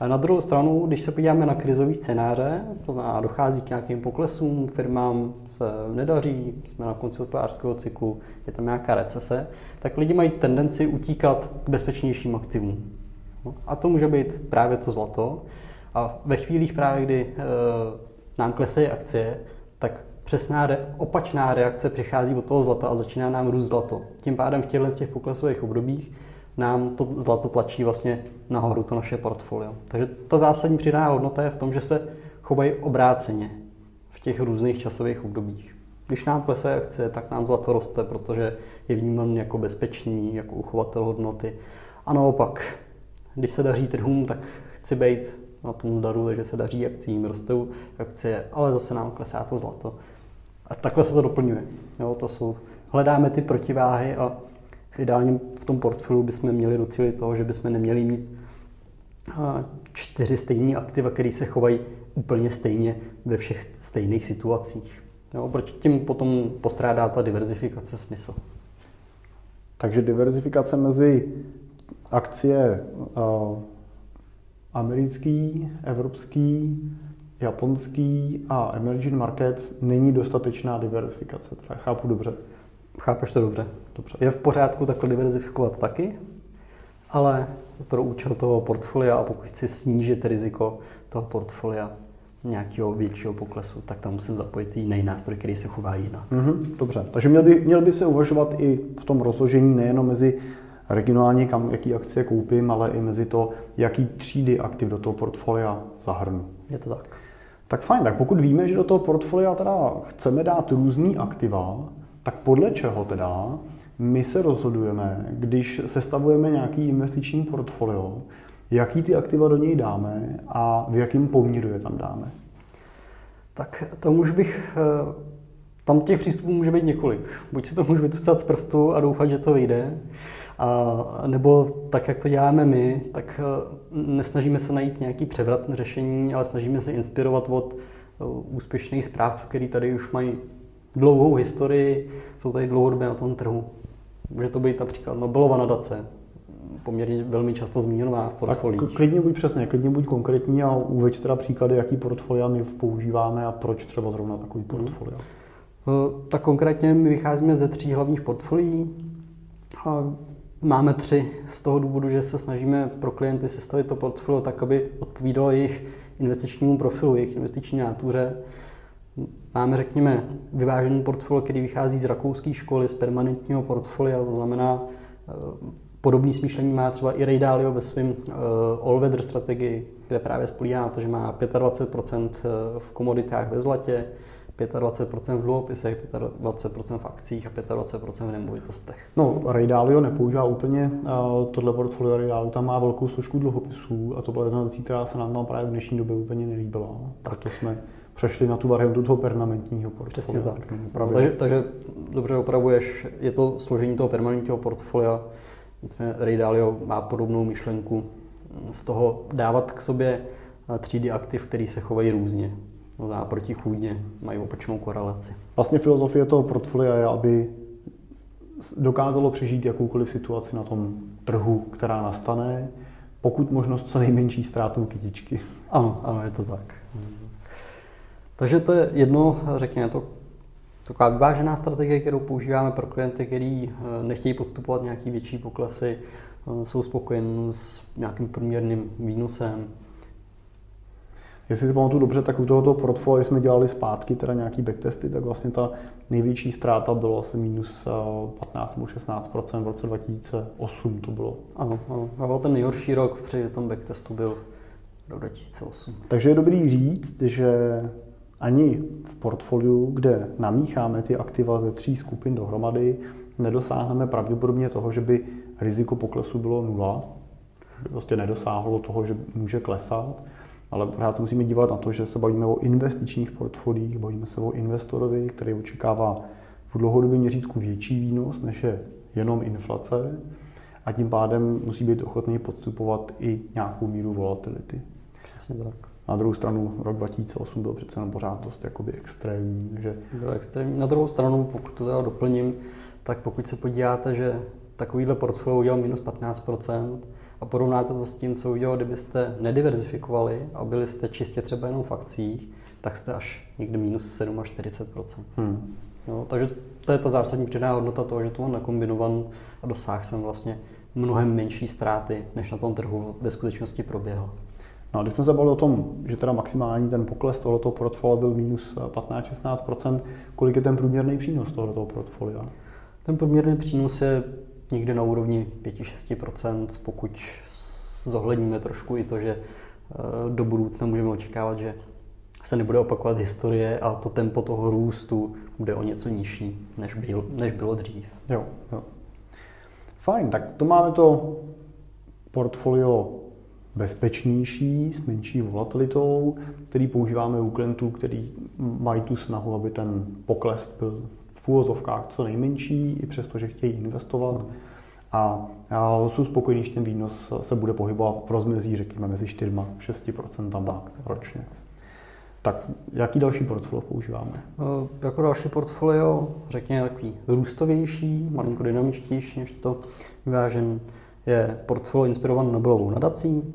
A 0.00 0.08
na 0.08 0.16
druhou 0.16 0.40
stranu, 0.40 0.86
když 0.86 1.02
se 1.02 1.12
podíváme 1.12 1.46
na 1.46 1.54
krizové 1.54 1.94
scénáře, 1.94 2.62
to 2.86 2.92
znamená, 2.92 3.20
dochází 3.20 3.60
k 3.60 3.68
nějakým 3.68 4.00
poklesům, 4.00 4.66
firmám 4.66 5.34
se 5.48 5.64
nedaří, 5.94 6.62
jsme 6.66 6.86
na 6.86 6.94
konci 6.94 7.18
hospodářského 7.18 7.74
cyklu, 7.74 8.18
je 8.46 8.52
tam 8.52 8.64
nějaká 8.64 8.94
recese, 8.94 9.46
tak 9.78 9.96
lidi 9.96 10.14
mají 10.14 10.30
tendenci 10.30 10.86
utíkat 10.86 11.50
k 11.64 11.68
bezpečnějším 11.68 12.36
aktivům. 12.36 12.92
A 13.66 13.76
to 13.76 13.88
může 13.88 14.08
být 14.08 14.26
právě 14.50 14.76
to 14.76 14.90
zlato. 14.90 15.42
A 15.94 16.18
ve 16.24 16.36
chvílích 16.36 16.72
právě, 16.72 17.04
kdy 17.04 17.26
e, 17.26 18.07
nám 18.38 18.52
klesají 18.52 18.86
akcie, 18.86 19.38
tak 19.78 20.00
přesná 20.24 20.66
re, 20.66 20.94
opačná 20.96 21.54
reakce 21.54 21.90
přichází 21.90 22.34
od 22.34 22.44
toho 22.44 22.62
zlata 22.62 22.88
a 22.88 22.94
začíná 22.94 23.30
nám 23.30 23.48
růst 23.48 23.64
zlato. 23.64 24.02
Tím 24.20 24.36
pádem 24.36 24.62
v 24.62 24.66
těchto 24.66 24.90
těch 24.90 25.08
poklesových 25.08 25.62
obdobích 25.62 26.12
nám 26.56 26.96
to 26.96 27.08
zlato 27.16 27.48
tlačí 27.48 27.84
vlastně 27.84 28.24
nahoru 28.50 28.82
to 28.82 28.94
naše 28.94 29.16
portfolio. 29.16 29.74
Takže 29.88 30.06
ta 30.06 30.38
zásadní 30.38 30.76
přidaná 30.76 31.08
hodnota 31.08 31.42
je 31.42 31.50
v 31.50 31.56
tom, 31.56 31.72
že 31.72 31.80
se 31.80 32.08
chovají 32.42 32.72
obráceně 32.72 33.50
v 34.10 34.20
těch 34.20 34.40
různých 34.40 34.78
časových 34.78 35.24
obdobích. 35.24 35.76
Když 36.06 36.24
nám 36.24 36.42
klesají 36.42 36.76
akcie, 36.76 37.08
tak 37.08 37.30
nám 37.30 37.46
zlato 37.46 37.72
roste, 37.72 38.04
protože 38.04 38.56
je 38.88 38.96
vnímán 38.96 39.36
jako 39.36 39.58
bezpečný, 39.58 40.34
jako 40.34 40.54
uchovatel 40.54 41.04
hodnoty. 41.04 41.56
A 42.06 42.12
naopak, 42.12 42.78
když 43.34 43.50
se 43.50 43.62
daří 43.62 43.86
trhům, 43.86 44.26
tak 44.26 44.38
chci 44.72 44.96
být 44.96 45.47
na 45.68 45.72
tom 45.72 46.00
daru, 46.00 46.26
takže 46.26 46.44
se 46.44 46.56
daří 46.56 46.86
akcím, 46.86 47.24
rostou 47.24 47.68
akcie, 47.98 48.44
ale 48.52 48.72
zase 48.72 48.94
nám 48.94 49.10
klesá 49.10 49.44
to 49.44 49.58
zlato. 49.58 49.94
A 50.66 50.74
takhle 50.74 51.04
se 51.04 51.14
to 51.14 51.22
doplňuje. 51.22 51.64
Jo, 52.00 52.16
to 52.20 52.28
jsou, 52.28 52.56
hledáme 52.88 53.30
ty 53.30 53.42
protiváhy 53.42 54.16
a 54.16 54.36
ideálně 54.98 55.40
v 55.56 55.64
tom 55.64 55.80
portfoliu 55.80 56.22
bychom 56.22 56.52
měli 56.52 56.78
docílit 56.78 57.12
toho, 57.12 57.36
že 57.36 57.44
bychom 57.44 57.72
neměli 57.72 58.04
mít 58.04 58.38
čtyři 59.92 60.36
stejné 60.36 60.76
aktiva, 60.76 61.10
které 61.10 61.32
se 61.32 61.46
chovají 61.46 61.80
úplně 62.14 62.50
stejně 62.50 62.96
ve 63.24 63.36
všech 63.36 63.60
stejných 63.80 64.26
situacích. 64.26 65.02
Jo, 65.34 65.48
proč 65.48 65.72
tím 65.72 66.00
potom 66.00 66.50
postrádá 66.60 67.08
ta 67.08 67.22
diverzifikace 67.22 67.98
smysl. 67.98 68.34
Takže 69.78 70.02
diverzifikace 70.02 70.76
mezi 70.76 71.28
akcie 72.10 72.84
americký, 74.74 75.68
evropský, 75.84 76.80
japonský 77.40 78.44
a 78.48 78.72
emerging 78.76 79.14
markets 79.14 79.72
není 79.82 80.12
dostatečná 80.12 80.78
diversifikace. 80.78 81.56
To 81.56 81.74
chápu 81.74 82.08
dobře. 82.08 82.32
Chápeš 83.00 83.32
to 83.32 83.40
dobře. 83.40 83.66
dobře. 83.96 84.18
Je 84.20 84.30
v 84.30 84.36
pořádku 84.36 84.86
takhle 84.86 85.08
diverzifikovat 85.08 85.78
taky, 85.78 86.18
ale 87.10 87.46
pro 87.88 88.02
účel 88.02 88.34
toho 88.34 88.60
portfolia 88.60 89.16
a 89.16 89.22
pokud 89.22 89.46
chci 89.46 89.68
snížit 89.68 90.24
riziko 90.24 90.78
toho 91.08 91.24
portfolia 91.24 91.90
nějakého 92.44 92.92
většího 92.92 93.32
poklesu, 93.32 93.80
tak 93.80 93.98
tam 94.00 94.12
musím 94.12 94.36
zapojit 94.36 94.76
jiný 94.76 95.02
nástroj, 95.02 95.36
který 95.36 95.56
se 95.56 95.68
chová 95.68 95.94
jinak. 95.94 96.30
Mm-hmm, 96.32 96.76
dobře, 96.78 97.06
takže 97.10 97.28
měl 97.28 97.42
by, 97.42 97.60
měl 97.60 97.80
by 97.80 97.92
se 97.92 98.06
uvažovat 98.06 98.54
i 98.58 98.80
v 99.00 99.04
tom 99.04 99.20
rozložení 99.20 99.76
nejenom 99.76 100.06
mezi 100.06 100.38
regionálně, 100.88 101.46
kam, 101.46 101.70
jaký 101.70 101.94
akcie 101.94 102.24
koupím, 102.24 102.70
ale 102.70 102.90
i 102.90 103.00
mezi 103.00 103.26
to, 103.26 103.50
jaký 103.76 104.06
třídy 104.06 104.60
aktiv 104.60 104.88
do 104.88 104.98
toho 104.98 105.14
portfolia 105.14 105.82
zahrnu. 106.00 106.46
Je 106.70 106.78
to 106.78 106.90
tak. 106.90 107.08
Tak 107.68 107.80
fajn, 107.80 108.04
tak 108.04 108.16
pokud 108.16 108.40
víme, 108.40 108.68
že 108.68 108.76
do 108.76 108.84
toho 108.84 108.98
portfolia 108.98 109.54
teda 109.54 109.92
chceme 110.06 110.44
dát 110.44 110.72
různý 110.72 111.16
aktiva, 111.16 111.88
tak 112.22 112.34
podle 112.34 112.70
čeho 112.70 113.04
teda 113.04 113.58
my 113.98 114.24
se 114.24 114.42
rozhodujeme, 114.42 115.26
když 115.30 115.80
sestavujeme 115.86 116.50
nějaký 116.50 116.88
investiční 116.88 117.42
portfolio, 117.42 118.22
jaký 118.70 119.02
ty 119.02 119.14
aktiva 119.14 119.48
do 119.48 119.56
něj 119.56 119.76
dáme 119.76 120.40
a 120.48 120.86
v 120.90 120.96
jakém 120.96 121.28
poměru 121.28 121.68
je 121.68 121.80
tam 121.80 121.98
dáme? 121.98 122.30
Tak 123.54 123.84
to 124.00 124.12
už 124.12 124.30
bych, 124.30 124.76
eh, 124.76 125.14
tam 125.84 126.00
těch 126.00 126.20
přístupů 126.20 126.52
může 126.52 126.70
být 126.70 126.84
několik. 126.84 127.20
Buď 127.52 127.66
si 127.66 127.74
to 127.74 127.84
můžu 127.84 128.02
vycucat 128.02 128.40
z 128.40 128.44
prstu 128.44 128.94
a 128.94 129.00
doufat, 129.00 129.30
že 129.30 129.38
to 129.38 129.54
vyjde, 129.54 129.98
a, 130.58 131.22
nebo 131.26 131.66
tak, 131.90 132.08
jak 132.08 132.18
to 132.18 132.28
děláme 132.28 132.64
my, 132.64 133.02
tak 133.12 133.40
eh, 133.40 133.76
nesnažíme 133.92 134.58
se 134.58 134.72
najít 134.72 135.00
nějaký 135.00 135.26
převratné 135.26 135.76
řešení, 135.76 136.34
ale 136.34 136.44
snažíme 136.44 136.80
se 136.80 136.92
inspirovat 136.92 137.44
od 137.48 137.76
eh, 137.76 138.24
úspěšných 138.50 139.04
správců, 139.04 139.44
který 139.48 139.68
tady 139.68 139.94
už 139.94 140.12
mají 140.12 140.32
dlouhou 140.96 141.34
historii, 141.34 142.10
jsou 142.38 142.52
tady 142.52 142.66
dlouhodobě 142.66 143.08
na 143.08 143.14
tom 143.14 143.34
trhu. 143.34 143.64
Může 144.30 144.48
to 144.48 144.60
být 144.60 144.80
například 144.80 145.18
Nobelova 145.18 145.56
nadace, 145.56 146.06
poměrně 146.82 147.24
velmi 147.24 147.54
často 147.54 147.80
zmíněná 147.80 148.28
v 148.28 148.34
portfoliích. 148.34 148.80
Tak 148.80 148.92
klidně 148.92 149.20
buď 149.20 149.34
přesně, 149.34 149.66
klidně 149.66 149.90
buď 149.90 150.04
konkrétní 150.04 150.62
a 150.62 150.76
uveď 150.76 151.20
teda 151.20 151.36
příklady, 151.36 151.76
jaký 151.76 151.96
portfolia 151.96 152.48
my 152.48 152.64
používáme 152.64 153.46
a 153.46 153.52
proč 153.52 153.84
třeba 153.84 154.10
zrovna 154.10 154.36
takový 154.36 154.64
mhm. 154.68 154.68
portfolio. 154.68 155.18
Hmm. 155.86 156.28
Tak 156.28 156.42
konkrétně 156.42 156.94
my 156.94 157.08
vycházíme 157.08 157.56
ze 157.56 157.68
tří 157.68 157.92
hlavních 157.92 158.20
portfolií. 158.20 158.90
Máme 160.62 160.94
tři 160.94 161.30
z 161.48 161.60
toho 161.60 161.78
důvodu, 161.78 162.10
že 162.10 162.22
se 162.22 162.38
snažíme 162.38 162.90
pro 163.00 163.10
klienty 163.10 163.48
sestavit 163.48 163.86
to 163.86 163.96
portfolio 163.96 164.40
tak, 164.40 164.62
aby 164.62 164.88
odpovídalo 164.98 165.50
jejich 165.50 165.84
investičnímu 166.20 166.78
profilu, 166.78 167.16
jejich 167.16 167.36
investiční 167.36 167.78
nátuře. 167.78 168.36
Máme, 169.54 169.76
řekněme, 169.76 170.24
vyvážený 170.52 171.02
portfolio, 171.02 171.42
který 171.42 171.60
vychází 171.60 171.98
z 171.98 172.04
rakouské 172.04 172.54
školy, 172.54 172.88
z 172.88 172.94
permanentního 172.94 173.62
portfolia, 173.62 174.24
to 174.24 174.34
znamená, 174.34 174.82
eh, 175.28 175.32
podobný 176.00 176.32
smýšlení 176.32 176.72
má 176.72 176.90
třeba 176.90 177.12
i 177.12 177.24
Ray 177.24 177.38
Dalio 177.38 177.72
ve 177.72 177.80
svém 177.80 178.08
uh, 178.08 178.34
all-weather 178.88 179.22
strategii, 179.22 179.92
kde 180.08 180.18
právě 180.18 180.46
spolíhá 180.46 180.82
na 180.82 180.88
to, 180.88 181.00
že 181.00 181.08
má 181.08 181.38
25% 181.40 182.30
v 182.78 182.90
komoditách 182.92 183.50
ve 183.50 183.60
zlatě, 183.60 184.04
25% 184.66 185.36
v 185.36 185.42
dluhopisech, 185.42 186.06
25% 186.42 186.98
v 186.98 187.06
akcích 187.06 187.46
a 187.46 187.50
25% 187.50 188.28
v 188.28 188.32
nemovitostech. 188.32 188.96
No, 189.16 189.40
Ray 189.46 189.66
Dalio 189.66 190.00
nepoužívá 190.00 190.44
úplně 190.44 190.90
uh, 191.02 191.08
tohle 191.52 191.72
portfolio 191.72 192.16
Ray 192.16 192.28
Dalio, 192.28 192.50
tam 192.50 192.66
má 192.66 192.78
velkou 192.78 193.08
složku 193.08 193.38
dluhopisů 193.38 194.16
a 194.16 194.22
to 194.22 194.32
byla 194.32 194.44
jedna 194.44 194.62
věcí, 194.62 194.82
která 194.82 195.06
se 195.06 195.18
nám 195.18 195.32
tam 195.32 195.46
právě 195.46 195.66
v 195.66 195.70
dnešní 195.70 195.98
době 195.98 196.16
úplně 196.16 196.46
nelíbila. 196.46 196.88
Tak 197.22 197.38
to 197.38 197.48
jsme 197.48 197.78
přešli 198.14 198.46
na 198.46 198.56
tu 198.56 198.68
variantu 198.68 199.02
toho 199.02 199.16
permanentního 199.16 199.90
portfolia. 199.90 200.20
Přesně 200.20 200.40
tak. 200.40 201.12
Takže, 201.12 201.30
takže 201.30 201.64
dobře 202.10 202.36
opravuješ, 202.36 203.06
je 203.20 203.30
to 203.30 203.58
složení 203.58 203.96
toho 203.96 204.08
permanentního 204.08 204.56
portfolia, 204.56 205.20
nicméně 205.82 206.14
Ray 206.18 206.36
Dalio 206.36 206.76
má 206.86 207.00
podobnou 207.00 207.44
myšlenku 207.44 208.04
z 208.70 208.84
toho 208.84 209.22
dávat 209.32 209.72
k 209.72 209.80
sobě 209.80 210.20
třídy 210.78 211.10
aktiv, 211.10 211.44
které 211.44 211.66
se 211.66 211.80
chovají 211.80 212.10
různě 212.10 212.56
no 212.98 213.06
znamená 213.06 213.24
protichůdně, 213.24 214.04
mají 214.22 214.38
opačnou 214.38 214.78
korelaci. 214.78 215.34
Vlastně 215.56 215.78
filozofie 215.78 216.24
toho 216.24 216.42
portfolia 216.42 216.94
je, 216.94 217.04
aby 217.06 217.50
dokázalo 218.76 219.30
přežít 219.30 219.64
jakoukoliv 219.64 220.10
situaci 220.10 220.56
na 220.56 220.62
tom 220.62 220.94
trhu, 221.24 221.58
která 221.58 222.02
nastane, 222.02 222.68
pokud 223.20 223.50
možnost 223.50 223.90
co 223.90 223.98
nejmenší 223.98 224.42
ztrátou 224.42 224.84
kytičky. 224.84 225.40
Ano, 225.70 226.00
ano, 226.04 226.24
je 226.24 226.30
to 226.30 226.44
tak. 226.44 226.74
Takže 228.36 228.60
to 228.60 228.72
je 228.72 228.90
jedno, 228.92 229.40
řekněme, 229.56 229.88
to 229.88 230.04
taková 230.84 231.08
vyvážená 231.08 231.56
strategie, 231.56 232.00
kterou 232.00 232.18
používáme 232.18 232.70
pro 232.70 232.86
klienty, 232.86 233.26
kteří 233.26 233.70
eh, 233.72 234.02
nechtějí 234.02 234.34
podstupovat 234.34 234.82
nějaký 234.82 235.10
větší 235.10 235.38
poklesy, 235.38 235.98
eh, 235.98 236.66
jsou 236.66 236.82
spokojeni 236.82 237.52
s 237.52 237.82
nějakým 237.96 238.28
průměrným 238.28 238.90
výnosem, 238.98 239.68
Jestli 241.50 241.66
si 241.66 241.72
pamatuju 241.72 242.00
dobře, 242.00 242.22
tak 242.22 242.40
u 242.40 242.46
tohoto 242.46 242.74
portfolia 242.74 243.24
jsme 243.24 243.40
dělali 243.40 243.68
zpátky 243.68 244.16
teda 244.16 244.34
nějaký 244.34 244.62
backtesty, 244.62 245.08
tak 245.08 245.24
vlastně 245.24 245.50
ta 245.50 245.70
největší 246.10 246.52
ztráta 246.52 246.94
bylo 246.94 247.18
asi 247.18 247.36
minus 247.36 247.88
15 248.38 248.76
nebo 248.76 248.86
16% 248.86 249.62
v 249.62 249.66
roce 249.66 249.86
2008 249.86 250.98
to 250.98 251.10
bylo. 251.10 251.36
Ano, 251.56 251.78
ano. 251.88 252.10
A 252.34 252.38
ten 252.38 252.52
nejhorší 252.52 252.94
rok 252.94 253.20
při 253.20 253.48
tom 253.48 253.68
backtestu 253.68 254.14
byl 254.14 254.38
rok 255.08 255.20
2008. 255.20 255.94
Takže 256.08 256.28
je 256.28 256.34
dobrý 256.34 256.68
říct, 256.68 257.22
že 257.22 257.82
ani 258.40 258.82
v 259.04 259.16
portfoliu, 259.16 259.90
kde 259.94 260.28
namícháme 260.38 261.02
ty 261.02 261.16
aktiva 261.16 261.60
ze 261.60 261.72
tří 261.72 261.96
skupin 261.96 262.34
dohromady, 262.34 262.98
nedosáhneme 263.38 264.06
pravděpodobně 264.06 264.68
toho, 264.68 264.92
že 264.92 265.00
by 265.00 265.24
riziko 265.60 265.96
poklesu 265.96 266.38
bylo 266.38 266.62
nula. 266.62 267.02
Prostě 267.90 268.16
nedosáhlo 268.16 268.78
toho, 268.78 269.06
že 269.06 269.16
může 269.34 269.60
klesat 269.60 270.22
ale 270.70 270.86
pořád 270.86 271.16
se 271.16 271.22
musíme 271.22 271.44
dívat 271.44 271.70
na 271.70 271.76
to, 271.76 271.92
že 271.92 272.06
se 272.06 272.18
bavíme 272.18 272.46
o 272.46 272.58
investičních 272.58 273.30
portfoliích, 273.30 273.98
bavíme 273.98 274.26
se 274.26 274.40
o 274.40 274.50
investorovi, 274.52 275.28
který 275.28 275.54
očekává 275.54 276.24
v 276.68 276.78
dlouhodobém 276.78 277.20
měřítku 277.20 277.60
větší 277.60 278.00
výnos, 278.00 278.42
než 278.42 278.62
je 278.62 278.80
jenom 279.14 279.42
inflace 279.42 280.18
a 280.86 280.92
tím 280.92 281.10
pádem 281.10 281.60
musí 281.64 281.84
být 281.84 282.02
ochotný 282.02 282.38
podstupovat 282.38 283.12
i 283.18 283.40
nějakou 283.54 283.86
míru 283.86 284.12
volatility. 284.14 284.82
Přesně 285.36 285.64
tak. 285.64 285.74
Na 286.08 286.16
druhou 286.16 286.34
stranu 286.34 286.74
rok 286.78 286.96
2008 286.96 287.62
byl 287.62 287.72
přece 287.72 288.00
jenom 288.00 288.10
pořád 288.10 288.44
dost 288.44 288.64
jakoby 288.64 288.92
extrémní. 288.92 289.68
Takže... 289.68 289.96
Byl 290.20 290.32
extrémní. 290.32 290.78
Na 290.78 290.86
druhou 290.86 291.08
stranu, 291.08 291.44
pokud 291.52 291.72
to 291.72 291.84
teda 291.84 292.02
doplním, 292.02 292.54
tak 293.02 293.18
pokud 293.18 293.46
se 293.46 293.56
podíváte, 293.56 294.14
že 294.14 294.42
takovýhle 294.76 295.14
portfolio 295.14 295.58
udělal 295.58 295.80
minus 295.80 296.02
15%, 296.02 296.98
a 297.40 297.46
porovnáte 297.46 297.94
to 297.94 298.06
s 298.06 298.14
tím, 298.14 298.34
co 298.34 298.50
udělal, 298.52 298.76
kdybyste 298.76 299.36
nediverzifikovali 299.40 300.48
a 300.54 300.64
byli 300.64 300.86
jste 300.86 301.08
čistě 301.08 301.42
třeba 301.42 301.66
jenom 301.66 301.82
v 301.82 301.92
akcích, 301.92 302.48
tak 302.80 302.96
jste 302.96 303.14
až 303.14 303.52
někde 303.58 303.78
minus 303.78 304.16
7 304.16 304.40
až 304.40 304.50
40 304.50 304.88
hmm. 305.36 305.76
no, 306.08 306.24
Takže 306.28 306.50
to 306.80 306.92
je 306.92 306.98
ta 306.98 307.08
zásadní 307.08 307.46
přidaná 307.46 307.72
hodnota 307.72 308.04
toho, 308.04 308.24
že 308.24 308.30
to 308.30 308.42
mám 308.42 308.52
nakombinovan 308.52 309.24
a 309.62 309.66
dosáhl 309.66 310.04
jsem 310.04 310.22
vlastně 310.22 310.58
mnohem 310.94 311.34
menší 311.34 311.68
ztráty, 311.68 312.24
než 312.36 312.50
na 312.50 312.58
tom 312.58 312.74
trhu 312.74 313.16
ve 313.20 313.30
skutečnosti 313.30 313.82
proběhl. 313.82 314.30
No 314.94 315.00
a 315.00 315.02
když 315.02 315.14
jsme 315.14 315.24
se 315.24 315.32
bavili 315.32 315.52
o 315.52 315.56
tom, 315.56 315.92
že 316.06 316.16
teda 316.16 316.32
maximální 316.32 316.90
ten 316.90 317.06
pokles 317.06 317.38
tohoto 317.38 317.70
portfolia 317.70 318.16
byl 318.16 318.34
minus 318.34 318.76
15-16%, 318.76 320.00
kolik 320.36 320.56
je 320.56 320.62
ten 320.62 320.76
průměrný 320.76 321.18
přínos 321.18 321.52
tohoto 321.52 321.84
portfolia? 321.84 322.48
Ten 323.02 323.16
průměrný 323.16 323.56
přínos 323.56 324.00
je 324.00 324.22
někde 324.70 324.94
na 324.94 325.02
úrovni 325.02 325.46
5-6%, 325.62 326.66
pokud 326.82 327.10
zohledníme 328.04 328.60
trošku 328.60 328.96
i 328.96 329.04
to, 329.04 329.18
že 329.18 329.36
eh, 329.38 329.94
do 330.28 330.44
budoucna 330.44 330.86
můžeme 330.86 331.08
očekávat, 331.08 331.58
že 331.58 331.74
se 332.42 332.56
nebude 332.56 332.78
opakovat 332.78 333.18
historie 333.18 333.78
a 333.78 333.94
to 333.94 334.08
tempo 334.08 334.42
toho 334.42 334.70
růstu 334.70 335.34
bude 335.58 335.74
o 335.74 335.82
něco 335.82 336.08
nižší, 336.08 336.66
než, 336.78 336.94
byl, 336.94 337.26
než 337.30 337.52
bylo 337.52 337.74
dřív. 337.74 338.04
Jo, 338.28 338.46
jo. 338.72 338.82
Fajn, 340.00 340.30
tak 340.30 340.48
to 340.56 340.64
máme 340.64 340.92
to 340.92 341.36
portfolio 342.30 343.18
bezpečnější, 343.76 344.92
s 344.92 345.06
menší 345.06 345.42
volatilitou, 345.42 346.36
který 346.68 346.86
používáme 346.86 347.40
u 347.40 347.50
klientů, 347.50 347.90
který 347.90 348.30
mají 348.58 349.00
tu 349.00 349.16
snahu, 349.16 349.54
aby 349.54 349.70
ten 349.70 350.06
pokles 350.26 350.76
byl 350.78 351.02
úvozovkách 351.48 352.06
co 352.08 352.24
nejmenší, 352.24 352.92
i 353.02 353.06
přesto, 353.06 353.38
že 353.38 353.48
chtějí 353.48 353.72
investovat. 353.72 354.44
A 355.12 355.46
jsou 356.08 356.24
spokojení, 356.24 356.64
že 356.64 356.70
ten 356.74 356.84
výnos 356.84 357.32
se 357.40 357.54
bude 357.54 357.72
pohybovat 357.72 358.22
v 358.26 358.30
rozmezí, 358.30 358.76
řekněme, 358.76 359.08
mezi 359.08 359.26
4 359.26 359.52
a 359.58 359.66
6 359.78 360.10
tak, 360.64 360.92
ročně. 361.06 361.44
Tak 362.42 362.70
jaký 362.92 363.18
další 363.18 363.44
portfolio 363.44 363.80
používáme? 363.80 364.32
E, 364.34 365.06
jako 365.06 365.22
další 365.22 365.48
portfolio, 365.48 366.28
řekněme 366.48 366.88
takový 366.88 367.14
růstovější, 367.28 368.28
malinko 368.32 368.62
dynamičtější 368.62 369.40
než 369.40 369.50
to 369.50 369.80
vyvážený, 370.26 370.80
je 371.26 371.58
portfolio 371.66 372.04
inspirované 372.06 372.52
Nobelovou 372.52 372.90
nadací. 372.90 373.54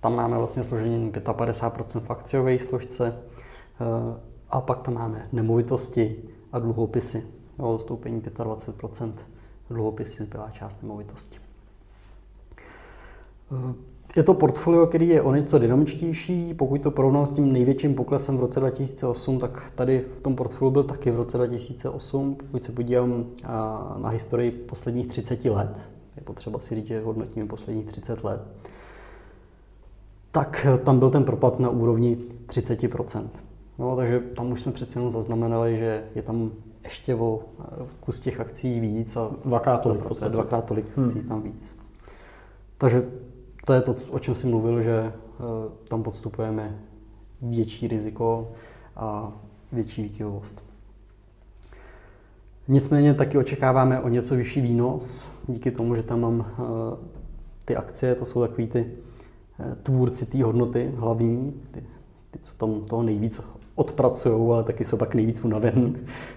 Tam 0.00 0.16
máme 0.16 0.38
vlastně 0.38 0.64
složení 0.64 1.12
55% 1.12 2.00
v 2.00 2.10
akciové 2.10 2.58
složce 2.58 3.08
e, 3.08 3.14
a 4.50 4.60
pak 4.60 4.82
tam 4.82 4.94
máme 4.94 5.28
nemovitosti, 5.32 6.16
a 6.52 6.58
dluhopisy. 6.58 7.26
O 7.56 7.78
stoupení 7.78 8.20
25% 8.20 9.12
dluhopisy, 9.70 10.24
zbylá 10.24 10.50
část 10.50 10.82
nemovitosti. 10.82 11.36
Eh, 13.52 13.74
je 14.16 14.22
to 14.22 14.34
portfolio, 14.34 14.86
který 14.86 15.08
je 15.08 15.22
o 15.22 15.34
něco 15.34 15.58
dynamičtější. 15.58 16.54
Pokud 16.54 16.82
to 16.82 16.90
porovnám 16.90 17.26
s 17.26 17.30
tím 17.30 17.52
největším 17.52 17.94
poklesem 17.94 18.36
v 18.36 18.40
roce 18.40 18.60
2008, 18.60 19.38
tak 19.38 19.70
tady 19.70 20.04
v 20.14 20.20
tom 20.20 20.36
portfoliu 20.36 20.72
byl 20.72 20.82
taky 20.82 21.10
v 21.10 21.16
roce 21.16 21.38
2008. 21.38 22.34
Pokud 22.34 22.64
se 22.64 22.72
podívám 22.72 23.24
eh, 23.24 23.46
na 23.98 24.08
historii 24.08 24.50
posledních 24.50 25.06
30 25.06 25.44
let, 25.44 25.76
je 26.16 26.22
potřeba 26.22 26.58
si 26.58 26.74
říct, 26.74 26.86
že 26.86 27.00
hodnotíme 27.00 27.46
posledních 27.46 27.86
30 27.86 28.24
let, 28.24 28.40
tak 30.30 30.66
eh, 30.68 30.78
tam 30.78 30.98
byl 30.98 31.10
ten 31.10 31.24
propad 31.24 31.60
na 31.60 31.70
úrovni 31.70 32.16
30 32.46 32.94
No, 33.82 33.96
takže 33.96 34.20
tam 34.20 34.52
už 34.52 34.60
jsme 34.60 34.72
přece 34.72 34.98
jenom 34.98 35.10
zaznamenali, 35.10 35.76
že 35.78 36.04
je 36.14 36.22
tam 36.22 36.50
ještě 36.84 37.14
o 37.14 37.40
eh, 37.60 37.64
kus 38.00 38.20
těch 38.20 38.40
akcí 38.40 38.80
víc 38.80 39.16
a 39.16 39.30
dvakrát 39.44 39.78
tolik, 39.78 40.00
proce, 40.00 40.28
dvakrát 40.28 40.64
tolik 40.64 40.96
hmm. 40.96 41.06
akcí 41.06 41.20
tam 41.20 41.42
víc. 41.42 41.76
Takže 42.78 43.06
to 43.66 43.72
je 43.72 43.80
to, 43.80 43.94
o 44.10 44.18
čem 44.18 44.34
jsem 44.34 44.50
mluvil, 44.50 44.82
že 44.82 45.12
uh, 45.38 45.46
tam 45.88 46.02
podstupujeme 46.02 46.80
větší 47.42 47.88
riziko 47.88 48.52
a 48.96 49.32
větší 49.72 50.02
výkyvost. 50.02 50.64
Nicméně 52.68 53.14
taky 53.14 53.38
očekáváme 53.38 54.00
o 54.00 54.08
něco 54.08 54.34
vyšší 54.34 54.60
výnos, 54.60 55.24
díky 55.48 55.70
tomu, 55.70 55.94
že 55.94 56.02
tam 56.02 56.20
mám 56.20 56.38
uh, 56.38 56.44
ty 57.64 57.76
akcie, 57.76 58.14
to 58.14 58.24
jsou 58.24 58.40
takový 58.40 58.66
ty 58.66 58.92
tvůrci 59.82 60.26
té 60.26 60.44
hodnoty 60.44 60.92
hlavní, 60.96 61.62
ty, 61.70 61.84
ty, 62.30 62.38
co 62.38 62.56
tam 62.56 62.84
toho 62.84 63.02
nejvíc 63.02 63.40
odpracují, 63.74 64.50
ale 64.52 64.64
taky 64.64 64.84
jsou 64.84 64.96
pak 64.96 65.14
nejvíc 65.14 65.44
unaven, 65.44 65.94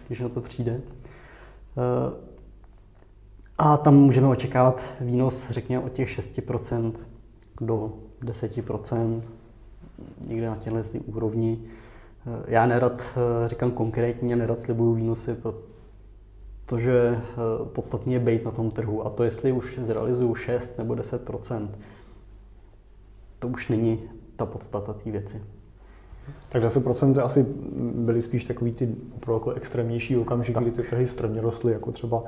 když 0.08 0.20
na 0.20 0.30
to 0.30 0.42
přijde. 0.42 0.82
Eh, 1.78 2.26
a 3.58 3.78
tam 3.78 3.96
můžeme 3.96 4.28
očekávat 4.28 4.84
výnos, 5.02 5.50
řekněme, 5.50 5.84
od 5.84 5.92
těch 5.92 6.10
6% 6.10 6.94
do 7.62 7.94
10%, 8.22 9.22
někde 10.28 10.50
na 10.50 10.56
těchto 10.56 10.98
úrovni. 11.06 11.60
Eh, 12.28 12.44
já 12.48 12.66
nerad 12.66 13.04
eh, 13.16 13.48
říkám 13.48 13.72
konkrétně, 13.72 14.36
nerad 14.36 14.60
slibuju 14.60 14.94
výnosy, 14.94 15.36
protože 16.66 17.20
podstatně 17.74 18.16
je 18.16 18.20
být 18.20 18.46
na 18.46 18.52
tom 18.52 18.72
trhu. 18.72 19.06
A 19.06 19.10
to, 19.10 19.24
jestli 19.24 19.52
už 19.52 19.80
zrealizuju 19.82 20.36
6 20.36 20.78
nebo 20.78 20.94
10%, 20.94 21.70
to 23.40 23.48
už 23.48 23.68
není 23.68 24.00
ta 24.36 24.46
podstata 24.46 24.94
té 24.94 25.12
věci. 25.12 25.42
Tak 26.50 26.64
10% 26.64 27.24
asi 27.24 27.46
byly 27.96 28.22
spíš 28.22 28.46
takový 28.46 28.72
ty 28.72 28.96
opravdu 29.16 29.40
jako 29.40 29.52
extrémnější 29.52 30.18
okamžiky, 30.18 30.60
kdy 30.62 30.72
ty 30.72 30.84
trhy 30.84 31.08
strmě 31.08 31.42
rostly, 31.42 31.74
jako 31.74 31.92
třeba 31.92 32.24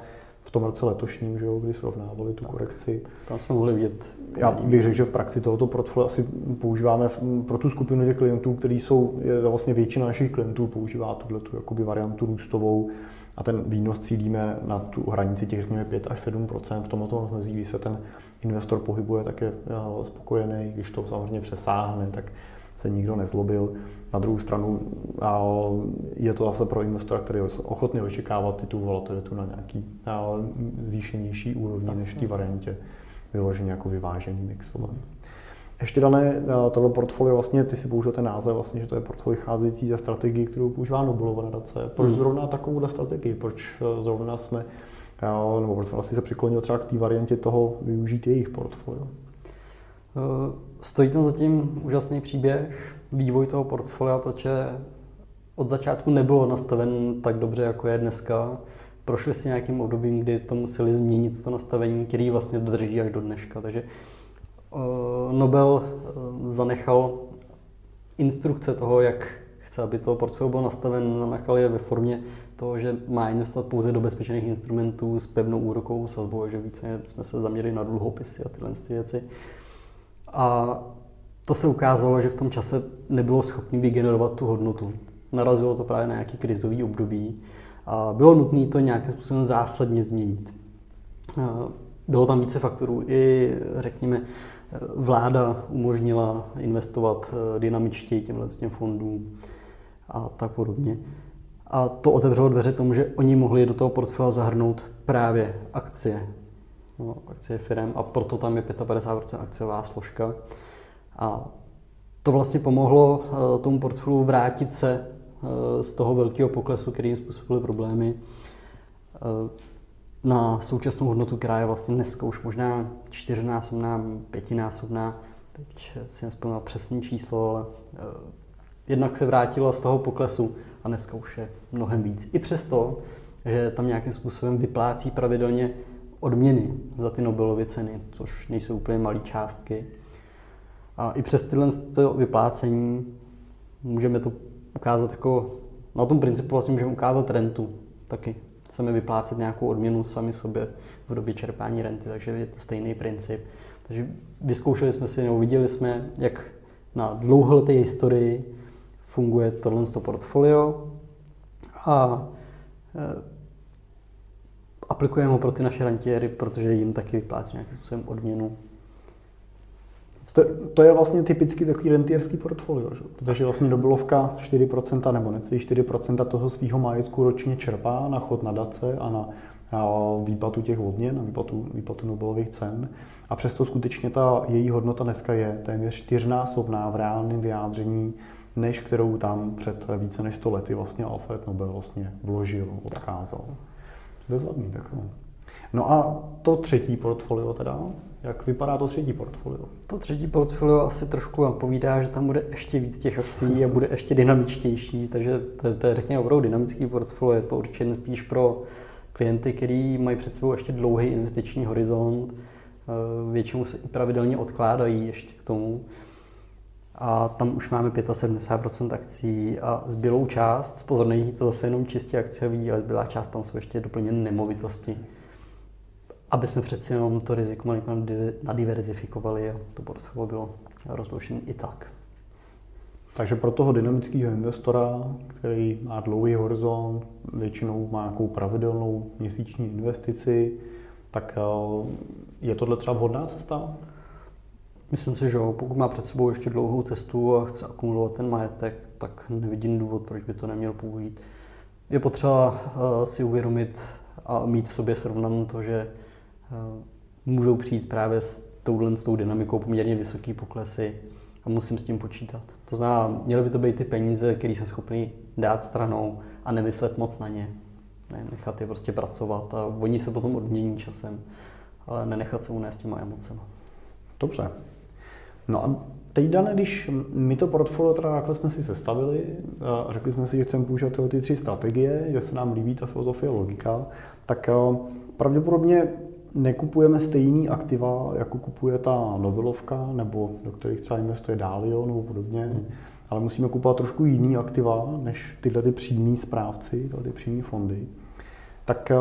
v 0.48 0.52
tom 0.52 0.64
roce 0.64 0.86
letošním, 0.86 1.40
že 1.40 1.46
jo, 1.46 1.60
kdy 1.60 1.74
srovnávali 1.74 2.34
tu 2.34 2.48
korekci. 2.48 3.02
Tam 3.28 3.40
jsme 3.40 3.56
mohli 3.56 3.74
vidět. 3.74 4.12
Já 4.38 4.52
bych 4.52 4.84
řekl, 4.84 4.96
že 4.96 5.04
v 5.04 5.10
praxi 5.10 5.42
tohoto 5.42 5.68
portfolia 5.68 6.06
asi 6.06 6.24
používáme 6.62 7.10
pro 7.48 7.58
tu 7.58 7.70
skupinu 7.70 8.06
těch 8.06 8.18
klientů, 8.18 8.54
kteří 8.54 8.80
jsou, 8.80 9.20
je 9.22 9.42
vlastně 9.42 9.74
většina 9.74 10.06
našich 10.06 10.32
klientů 10.32 10.68
používá 10.68 11.16
tuhle 11.16 11.40
tu 11.40 11.56
jakoby 11.56 11.84
variantu 11.84 12.26
růstovou 12.26 12.90
a 13.38 13.44
ten 13.44 13.64
výnos 13.66 14.00
cílíme 14.00 14.60
na 14.66 14.80
tu 14.80 15.10
hranici 15.10 15.46
těch 15.46 15.62
řekněme 15.62 15.86
5 15.86 16.08
až 16.10 16.28
7% 16.28 16.82
v 16.82 16.88
tomto 16.88 17.30
mezí, 17.34 17.54
kdy 17.54 17.66
se 17.66 17.80
ten 17.80 18.00
investor 18.42 18.80
pohybuje, 18.80 19.24
tak 19.24 19.42
je 19.42 19.48
eh, 19.48 20.06
spokojený, 20.06 20.72
když 20.74 20.92
to 20.92 21.08
samozřejmě 21.08 21.42
přesáhne, 21.42 22.08
tak 22.12 22.32
se 22.78 22.90
nikdo 22.90 23.16
nezlobil. 23.16 23.74
Na 24.14 24.20
druhou 24.20 24.40
stranu 24.40 24.80
je 26.16 26.34
to 26.34 26.46
zase 26.46 26.66
pro 26.66 26.82
investora, 26.82 27.20
který 27.20 27.40
je 27.40 27.44
ochotný 27.64 28.02
očekávat 28.02 28.68
tu 28.68 28.80
volatilitu 28.80 29.36
na 29.36 29.46
nějaký 29.46 29.86
zvýšenější 30.82 31.56
úrovni 31.56 31.96
než 31.96 32.14
v 32.14 32.20
té 32.20 32.28
variantě 32.28 32.78
vyloženě 33.34 33.72
jako 33.72 33.90
vyvážený 33.90 34.42
mixovaný. 34.42 34.98
Ještě 35.82 36.02
dané, 36.02 36.44
tohle 36.72 36.90
portfolio 36.90 37.36
vlastně, 37.36 37.64
ty 37.64 37.76
si 37.76 37.88
použil 37.88 38.12
ten 38.12 38.26
název 38.26 38.54
vlastně, 38.54 38.82
že 38.82 38.88
to 38.88 38.96
je 38.96 39.02
portfolio 39.02 39.40
vycházející 39.40 39.88
ze 39.88 39.98
strategii, 39.98 40.46
kterou 40.46 40.70
používá 40.70 41.06
Nobelova 41.06 41.44
nadace. 41.44 41.80
Proč 41.96 42.08
hmm. 42.08 42.18
zrovna 42.18 42.48
takovou 42.48 42.88
strategii? 42.88 43.34
Proč 43.34 43.82
e, 43.82 44.04
zrovna 44.04 44.38
jsme, 44.38 44.66
nebo 45.60 45.76
proč 45.76 45.88
jsme 45.88 45.96
vlastně 45.96 46.16
se 46.16 46.22
přiklonil 46.22 46.62
třeba 46.62 46.78
k 46.78 46.86
té 46.86 46.98
variantě 46.98 47.38
toho 47.38 47.78
využít 47.82 48.28
jejich 48.28 48.50
portfolio? 48.50 49.04
E, 49.04 50.67
stojí 50.82 51.10
tam 51.10 51.26
zatím 51.26 51.82
úžasný 51.84 52.22
příběh, 52.22 52.96
vývoj 53.12 53.48
toho 53.48 53.64
portfolia, 53.64 54.18
protože 54.18 54.52
od 55.56 55.68
začátku 55.68 56.12
nebylo 56.12 56.48
nastaven 56.48 57.22
tak 57.22 57.40
dobře, 57.40 57.62
jako 57.62 57.88
je 57.88 57.98
dneska. 57.98 58.58
Prošli 59.06 59.34
si 59.34 59.48
nějakým 59.48 59.82
obdobím, 59.82 60.20
kdy 60.20 60.40
to 60.40 60.56
museli 60.56 60.96
změnit 60.96 61.44
to 61.44 61.50
nastavení, 61.50 62.06
který 62.06 62.30
vlastně 62.30 62.60
dodrží 62.60 63.02
až 63.02 63.12
do 63.12 63.22
dneška. 63.22 63.62
Takže 63.62 63.84
uh, 64.72 64.80
Nobel 65.34 65.84
uh, 65.84 66.52
zanechal 66.52 67.20
instrukce 68.18 68.74
toho, 68.74 69.02
jak 69.02 69.28
chce, 69.58 69.82
aby 69.82 70.00
to 70.00 70.16
portfolio 70.16 70.50
bylo 70.50 70.62
nastaven, 70.64 71.30
nechal 71.30 71.58
je 71.58 71.70
ve 71.70 71.78
formě 71.78 72.22
toho, 72.56 72.80
že 72.80 72.96
má 73.08 73.30
investovat 73.30 73.70
pouze 73.70 73.92
do 73.92 74.02
bezpečných 74.02 74.44
instrumentů 74.44 75.20
s 75.20 75.28
pevnou 75.28 75.60
úrokovou 75.60 76.08
sazbou, 76.08 76.50
že 76.50 76.62
více 76.62 77.02
jsme 77.06 77.24
se 77.24 77.42
zaměřili 77.42 77.74
na 77.74 77.84
dluhopisy 77.84 78.44
a 78.44 78.50
tyhle 78.50 78.72
ty 78.72 78.94
věci. 78.94 79.24
A 80.34 80.78
to 81.46 81.56
se 81.56 81.68
ukázalo, 81.68 82.22
že 82.22 82.30
v 82.30 82.36
tom 82.36 82.52
čase 82.52 82.84
nebylo 83.10 83.44
schopný 83.44 83.80
vygenerovat 83.80 84.34
tu 84.34 84.46
hodnotu. 84.46 84.94
Narazilo 85.32 85.76
to 85.76 85.84
právě 85.84 86.08
na 86.08 86.14
nějaký 86.14 86.38
krizový 86.38 86.84
období 86.84 87.42
a 87.86 88.14
bylo 88.14 88.36
nutné 88.36 88.66
to 88.66 88.80
nějakým 88.80 89.12
způsobem 89.14 89.46
zásadně 89.46 90.04
změnit. 90.04 90.54
Bylo 92.08 92.26
tam 92.26 92.40
více 92.40 92.60
faktorů. 92.60 93.04
I, 93.08 93.52
řekněme, 93.76 94.22
vláda 94.96 95.66
umožnila 95.70 96.50
investovat 96.60 97.34
e, 97.34 97.60
dynamičtěji 97.60 98.22
těmhle 98.22 98.48
těm 98.48 98.70
fondům 98.70 99.38
a 100.10 100.30
tak 100.30 100.52
podobně. 100.52 100.98
A 101.68 101.90
to 101.90 102.12
otevřelo 102.12 102.50
dveře 102.50 102.72
tomu, 102.72 102.94
že 102.94 103.12
oni 103.16 103.36
mohli 103.36 103.66
do 103.66 103.74
toho 103.74 103.90
portfolia 103.90 104.32
zahrnout 104.32 104.84
právě 105.06 105.62
akcie. 105.74 106.28
No, 107.00 107.18
akcie 107.28 107.58
firm 107.58 107.92
a 107.96 108.04
proto 108.04 108.38
tam 108.38 108.58
je 108.58 108.64
55% 108.64 109.42
akciová 109.42 109.84
složka. 109.84 110.34
A 111.18 111.48
to 112.24 112.32
vlastně 112.32 112.60
pomohlo 112.60 113.24
eh, 113.24 113.64
tomu 113.64 113.80
portfoliu 113.80 114.24
vrátit 114.24 114.74
se 114.74 115.08
eh, 115.08 115.84
z 115.84 115.92
toho 115.92 116.16
velkého 116.16 116.50
poklesu, 116.50 116.92
který 116.92 117.10
jim 117.10 117.18
způsobily 117.18 117.62
problémy, 117.62 118.14
eh, 119.16 119.20
na 120.24 120.60
současnou 120.60 121.08
hodnotu, 121.08 121.38
která 121.38 121.60
je 121.60 121.66
vlastně 121.66 121.96
dneska 121.96 122.26
už 122.26 122.44
možná 122.44 122.92
čtyřnásobná, 123.10 124.02
pětinásobná, 124.32 125.22
teď 125.52 125.98
si 126.08 126.26
nespomínám 126.26 126.62
přesné 126.66 127.02
číslo, 127.02 127.50
ale 127.50 127.66
jednak 128.88 129.18
se 129.18 129.26
vrátila 129.26 129.72
z 129.74 129.80
toho 129.80 130.00
poklesu 130.00 130.56
a 130.84 130.88
dneska 130.88 131.18
už 131.18 131.38
je 131.38 131.50
mnohem 131.72 132.04
víc. 132.04 132.30
I 132.34 132.40
přesto, 132.40 132.98
že 133.46 133.72
tam 133.72 133.88
nějakým 133.88 134.14
způsobem 134.14 134.58
vyplácí 134.58 135.12
pravidelně 135.12 135.74
odměny 136.20 136.74
za 136.98 137.10
ty 137.10 137.22
Nobelovy 137.22 137.66
ceny, 137.66 138.02
což 138.12 138.48
nejsou 138.48 138.76
úplně 138.76 138.98
malé 138.98 139.20
částky. 139.20 139.86
A 140.98 141.12
i 141.12 141.22
přes 141.22 141.44
tyhle 141.44 141.70
vyplácení 142.18 143.18
můžeme 143.84 144.20
to 144.20 144.32
ukázat 144.76 145.12
jako, 145.12 145.56
na 145.96 146.06
tom 146.06 146.20
principu 146.20 146.50
vlastně 146.50 146.72
můžeme 146.72 146.92
ukázat 146.92 147.30
rentu 147.30 147.70
taky. 148.08 148.36
Chceme 148.66 148.92
vyplácet 148.92 149.38
nějakou 149.38 149.68
odměnu 149.68 150.04
sami 150.04 150.34
sobě 150.34 150.68
v 151.10 151.16
době 151.16 151.34
čerpání 151.34 151.82
renty, 151.82 152.10
takže 152.10 152.32
je 152.32 152.46
to 152.46 152.60
stejný 152.60 152.96
princip. 152.96 153.42
Takže 153.88 154.08
vyzkoušeli 154.42 154.92
jsme 154.92 155.08
si, 155.08 155.24
nebo 155.24 155.40
viděli 155.40 155.68
jsme, 155.68 156.10
jak 156.20 156.46
na 156.96 157.14
dlouholeté 157.14 157.72
historii 157.72 158.56
funguje 159.06 159.52
tohle 159.52 159.84
portfolio 160.04 160.92
a 161.86 162.28
e, 162.96 163.37
aplikujeme 164.90 165.32
ho 165.32 165.38
pro 165.38 165.52
ty 165.52 165.64
naše 165.64 165.84
rentiéry, 165.84 166.30
protože 166.30 166.74
jim 166.74 166.94
taky 166.94 167.18
vyplácí 167.18 167.58
nějakým 167.58 167.78
způsobem 167.78 168.04
odměnu 168.08 168.58
to, 170.34 170.44
to 170.74 170.84
je 170.84 170.94
vlastně 170.94 171.24
typicky 171.24 171.66
takový 171.66 171.90
rentierský 171.90 172.38
portfolio, 172.38 172.90
že? 172.96 173.02
protože 173.16 173.46
vlastně 173.46 173.70
dobylovka 173.70 174.36
4% 174.38 175.14
nebo 175.14 175.32
necelý 175.32 175.62
4% 175.62 176.26
toho 176.26 176.50
svého 176.50 176.80
majetku 176.80 177.24
ročně 177.24 177.56
čerpá 177.56 178.08
na 178.10 178.20
chod 178.20 178.44
dace 178.44 178.98
a 179.00 179.10
na, 179.10 179.30
na 179.72 179.86
výplatu 180.24 180.62
těch 180.62 180.80
odměn, 180.80 181.16
na 181.16 181.24
výplatu, 181.24 181.68
výplatu 181.74 182.08
Nobelových 182.08 182.50
cen. 182.50 182.90
A 183.30 183.36
přesto 183.36 183.66
skutečně 183.66 184.10
ta 184.10 184.44
její 184.48 184.70
hodnota 184.70 185.04
dneska 185.04 185.34
je 185.34 185.62
téměř 185.66 185.96
čtyřnásobná 185.96 186.90
v 186.90 186.96
reálném 186.96 187.42
vyjádření, 187.42 188.14
než 188.56 188.80
kterou 188.80 189.18
tam 189.18 189.56
před 189.56 189.88
více 189.98 190.24
než 190.24 190.36
100 190.36 190.50
lety 190.50 190.74
vlastně 190.74 191.06
Alfred 191.06 191.48
Nobel 191.48 191.72
vlastně 191.72 192.14
vložil, 192.24 192.68
odkázal. 192.84 193.46
Bezvadný 194.30 194.72
takové. 194.72 195.02
No 195.74 195.92
a 195.92 196.24
to 196.42 196.56
třetí 196.56 196.98
portfolio 196.98 197.54
teda, 197.54 197.80
jak 198.24 198.48
vypadá 198.48 198.78
to 198.78 198.88
třetí 198.88 199.14
portfolio? 199.14 199.66
To 199.88 199.98
třetí 199.98 200.28
portfolio 200.28 200.80
asi 200.80 201.06
trošku 201.06 201.44
napovídá, 201.44 202.02
že 202.02 202.08
tam 202.08 202.26
bude 202.26 202.44
ještě 202.50 202.80
víc 202.80 202.98
těch 202.98 203.20
akcí 203.20 203.66
a 203.66 203.68
bude 203.68 203.88
ještě 203.92 204.16
dynamičtější, 204.16 205.08
takže 205.08 205.40
to, 205.40 205.76
to 205.76 205.88
je 205.88 205.96
řekněme 205.96 206.20
opravdu 206.20 206.42
dynamický 206.42 206.88
portfolio, 206.88 207.36
je 207.36 207.42
to 207.42 207.58
určitě 207.58 207.94
spíš 207.94 208.22
pro 208.22 208.64
klienty, 209.14 209.54
kteří 209.54 209.98
mají 209.98 210.18
před 210.18 210.36
sebou 210.36 210.52
ještě 210.52 210.72
dlouhý 210.72 211.08
investiční 211.08 211.66
horizont, 211.66 212.34
eh, 212.34 213.32
většinou 213.32 213.66
se 213.66 213.78
i 213.78 213.88
pravidelně 213.88 214.38
odkládají 214.38 215.08
ještě 215.08 215.34
k 215.40 215.44
tomu. 215.44 215.82
A 216.98 217.30
tam 217.30 217.58
už 217.58 217.70
máme 217.70 217.90
75% 217.90 218.94
akcí 218.94 219.60
a 219.60 219.84
zbylou 219.88 220.26
část, 220.26 220.88
pozor, 220.88 221.08
není 221.08 221.32
to 221.32 221.46
zase 221.46 221.68
jenom 221.68 221.86
čistě 221.86 222.20
akciový, 222.20 222.72
ale 222.72 222.82
zbylá 222.82 223.06
část 223.06 223.28
tam 223.28 223.44
jsou 223.44 223.58
ještě 223.58 223.80
doplněny 223.80 224.24
nemovitosti 224.24 224.98
aby 226.32 226.48
jsme 226.48 226.62
přeci 226.62 226.94
jenom 226.94 227.22
to 227.22 227.36
riziko 227.36 227.76
nadiverzifikovali 228.44 229.50
a 229.50 229.56
to 229.74 229.82
portfolio 229.82 230.26
bylo 230.28 230.56
rozložené 230.86 231.40
i 231.46 231.54
tak. 231.54 231.92
Takže 233.14 233.36
pro 233.36 233.52
toho 233.52 233.72
dynamického 233.72 234.32
investora, 234.32 235.16
který 235.28 235.80
má 235.84 236.00
dlouhý 236.00 236.34
horizont, 236.34 237.08
většinou 237.34 237.88
má 237.92 238.02
nějakou 238.04 238.28
pravidelnou 238.28 239.12
měsíční 239.20 239.66
investici, 239.66 240.54
tak 241.12 241.38
eh, 241.38 241.88
je 242.42 242.56
tohle 242.56 242.78
třeba 242.78 242.94
vhodná 242.94 243.26
cesta? 243.26 243.78
Myslím 244.92 245.16
si, 245.16 245.30
že 245.30 245.38
jo. 245.38 245.54
Pokud 245.54 245.78
má 245.78 245.88
před 245.88 246.06
sebou 246.06 246.30
ještě 246.30 246.50
dlouhou 246.50 246.82
cestu 246.82 247.36
a 247.36 247.46
chce 247.46 247.66
akumulovat 247.66 248.14
ten 248.14 248.30
majetek, 248.30 248.90
tak 248.98 249.26
nevidím 249.30 249.80
důvod, 249.80 250.02
proč 250.02 250.24
by 250.24 250.34
to 250.34 250.48
neměl 250.48 250.74
použít. 250.74 251.22
Je 251.90 252.00
potřeba 252.00 252.62
eh, 252.66 253.06
si 253.06 253.24
uvědomit 253.24 253.82
a 254.26 254.46
mít 254.46 254.68
v 254.68 254.74
sobě 254.74 254.96
srovnanou 254.96 255.46
to, 255.46 255.64
že 255.64 255.88
Eh, 256.52 256.84
můžou 257.26 257.56
přijít 257.56 257.90
právě 257.90 258.22
s 258.22 258.50
touhle 258.64 258.98
s 258.98 259.04
tou 259.04 259.16
dynamikou 259.16 259.60
poměrně 259.60 259.96
vysoký 259.96 260.34
poklesy 260.34 260.96
a 261.46 261.50
musím 261.50 261.78
s 261.78 261.84
tím 261.84 262.00
počítat. 262.00 262.42
To 262.70 262.76
znamená, 262.76 263.22
měly 263.26 263.44
by 263.44 263.50
to 263.50 263.60
být 263.60 263.76
ty 263.76 263.84
peníze, 263.84 264.36
které 264.36 264.54
jsem 264.54 264.66
schopný 264.66 265.12
dát 265.38 265.64
stranou 265.64 266.20
a 266.46 266.52
nemyslet 266.52 266.98
moc 266.98 267.20
na 267.20 267.28
ně. 267.28 267.50
Ne, 268.12 268.28
nechat 268.32 268.62
je 268.62 268.68
prostě 268.68 268.92
pracovat 268.92 269.54
a 269.54 269.66
oni 269.66 270.00
se 270.00 270.12
potom 270.12 270.36
odmění 270.36 270.78
časem, 270.78 271.20
ale 271.88 272.06
nenechat 272.06 272.44
se 272.44 272.54
unést 272.54 272.78
těma 272.78 273.00
emocema. 273.00 273.48
Dobře. 274.20 274.52
No 275.48 275.66
a 275.66 275.76
teď, 276.14 276.30
Dane, 276.30 276.54
když 276.54 276.92
my 277.14 277.36
to 277.36 277.48
portfolio 277.48 277.94
teda 277.94 278.12
takhle 278.12 278.36
jsme 278.36 278.50
si 278.50 278.64
sestavili 278.64 279.24
a 279.62 279.94
řekli 279.94 280.12
jsme 280.12 280.28
si, 280.28 280.38
že 280.38 280.44
chceme 280.44 280.66
používat 280.66 280.94
ty 281.10 281.22
tři 281.22 281.38
strategie, 281.38 282.08
že 282.12 282.22
se 282.22 282.36
nám 282.36 282.54
líbí 282.54 282.76
ta 282.76 282.86
filozofie 282.86 283.30
logika, 283.30 283.86
tak 284.26 284.50
eh, 284.50 284.78
pravděpodobně 285.18 285.88
nekupujeme 286.36 287.00
stejný 287.00 287.50
aktiva, 287.50 288.12
jako 288.18 288.38
kupuje 288.38 288.78
ta 288.78 289.18
Nobelovka, 289.18 289.90
nebo 289.94 290.32
do 290.44 290.52
kterých 290.52 290.82
třeba 290.82 291.00
investuje 291.00 291.38
Dalio 291.38 291.86
nebo 291.86 292.02
podobně, 292.02 292.46
hmm. 292.46 292.66
ale 293.10 293.20
musíme 293.20 293.50
kupovat 293.50 293.78
trošku 293.78 294.06
jiný 294.06 294.38
aktiva, 294.38 295.00
než 295.04 295.38
tyhle 295.42 295.62
ty 295.62 295.72
přímý 295.72 296.18
správci, 296.18 296.82
tyhle 296.82 297.04
ty 297.04 297.10
přímý 297.10 297.42
fondy. 297.42 297.88
Tak 298.66 298.92
eh, 298.92 298.96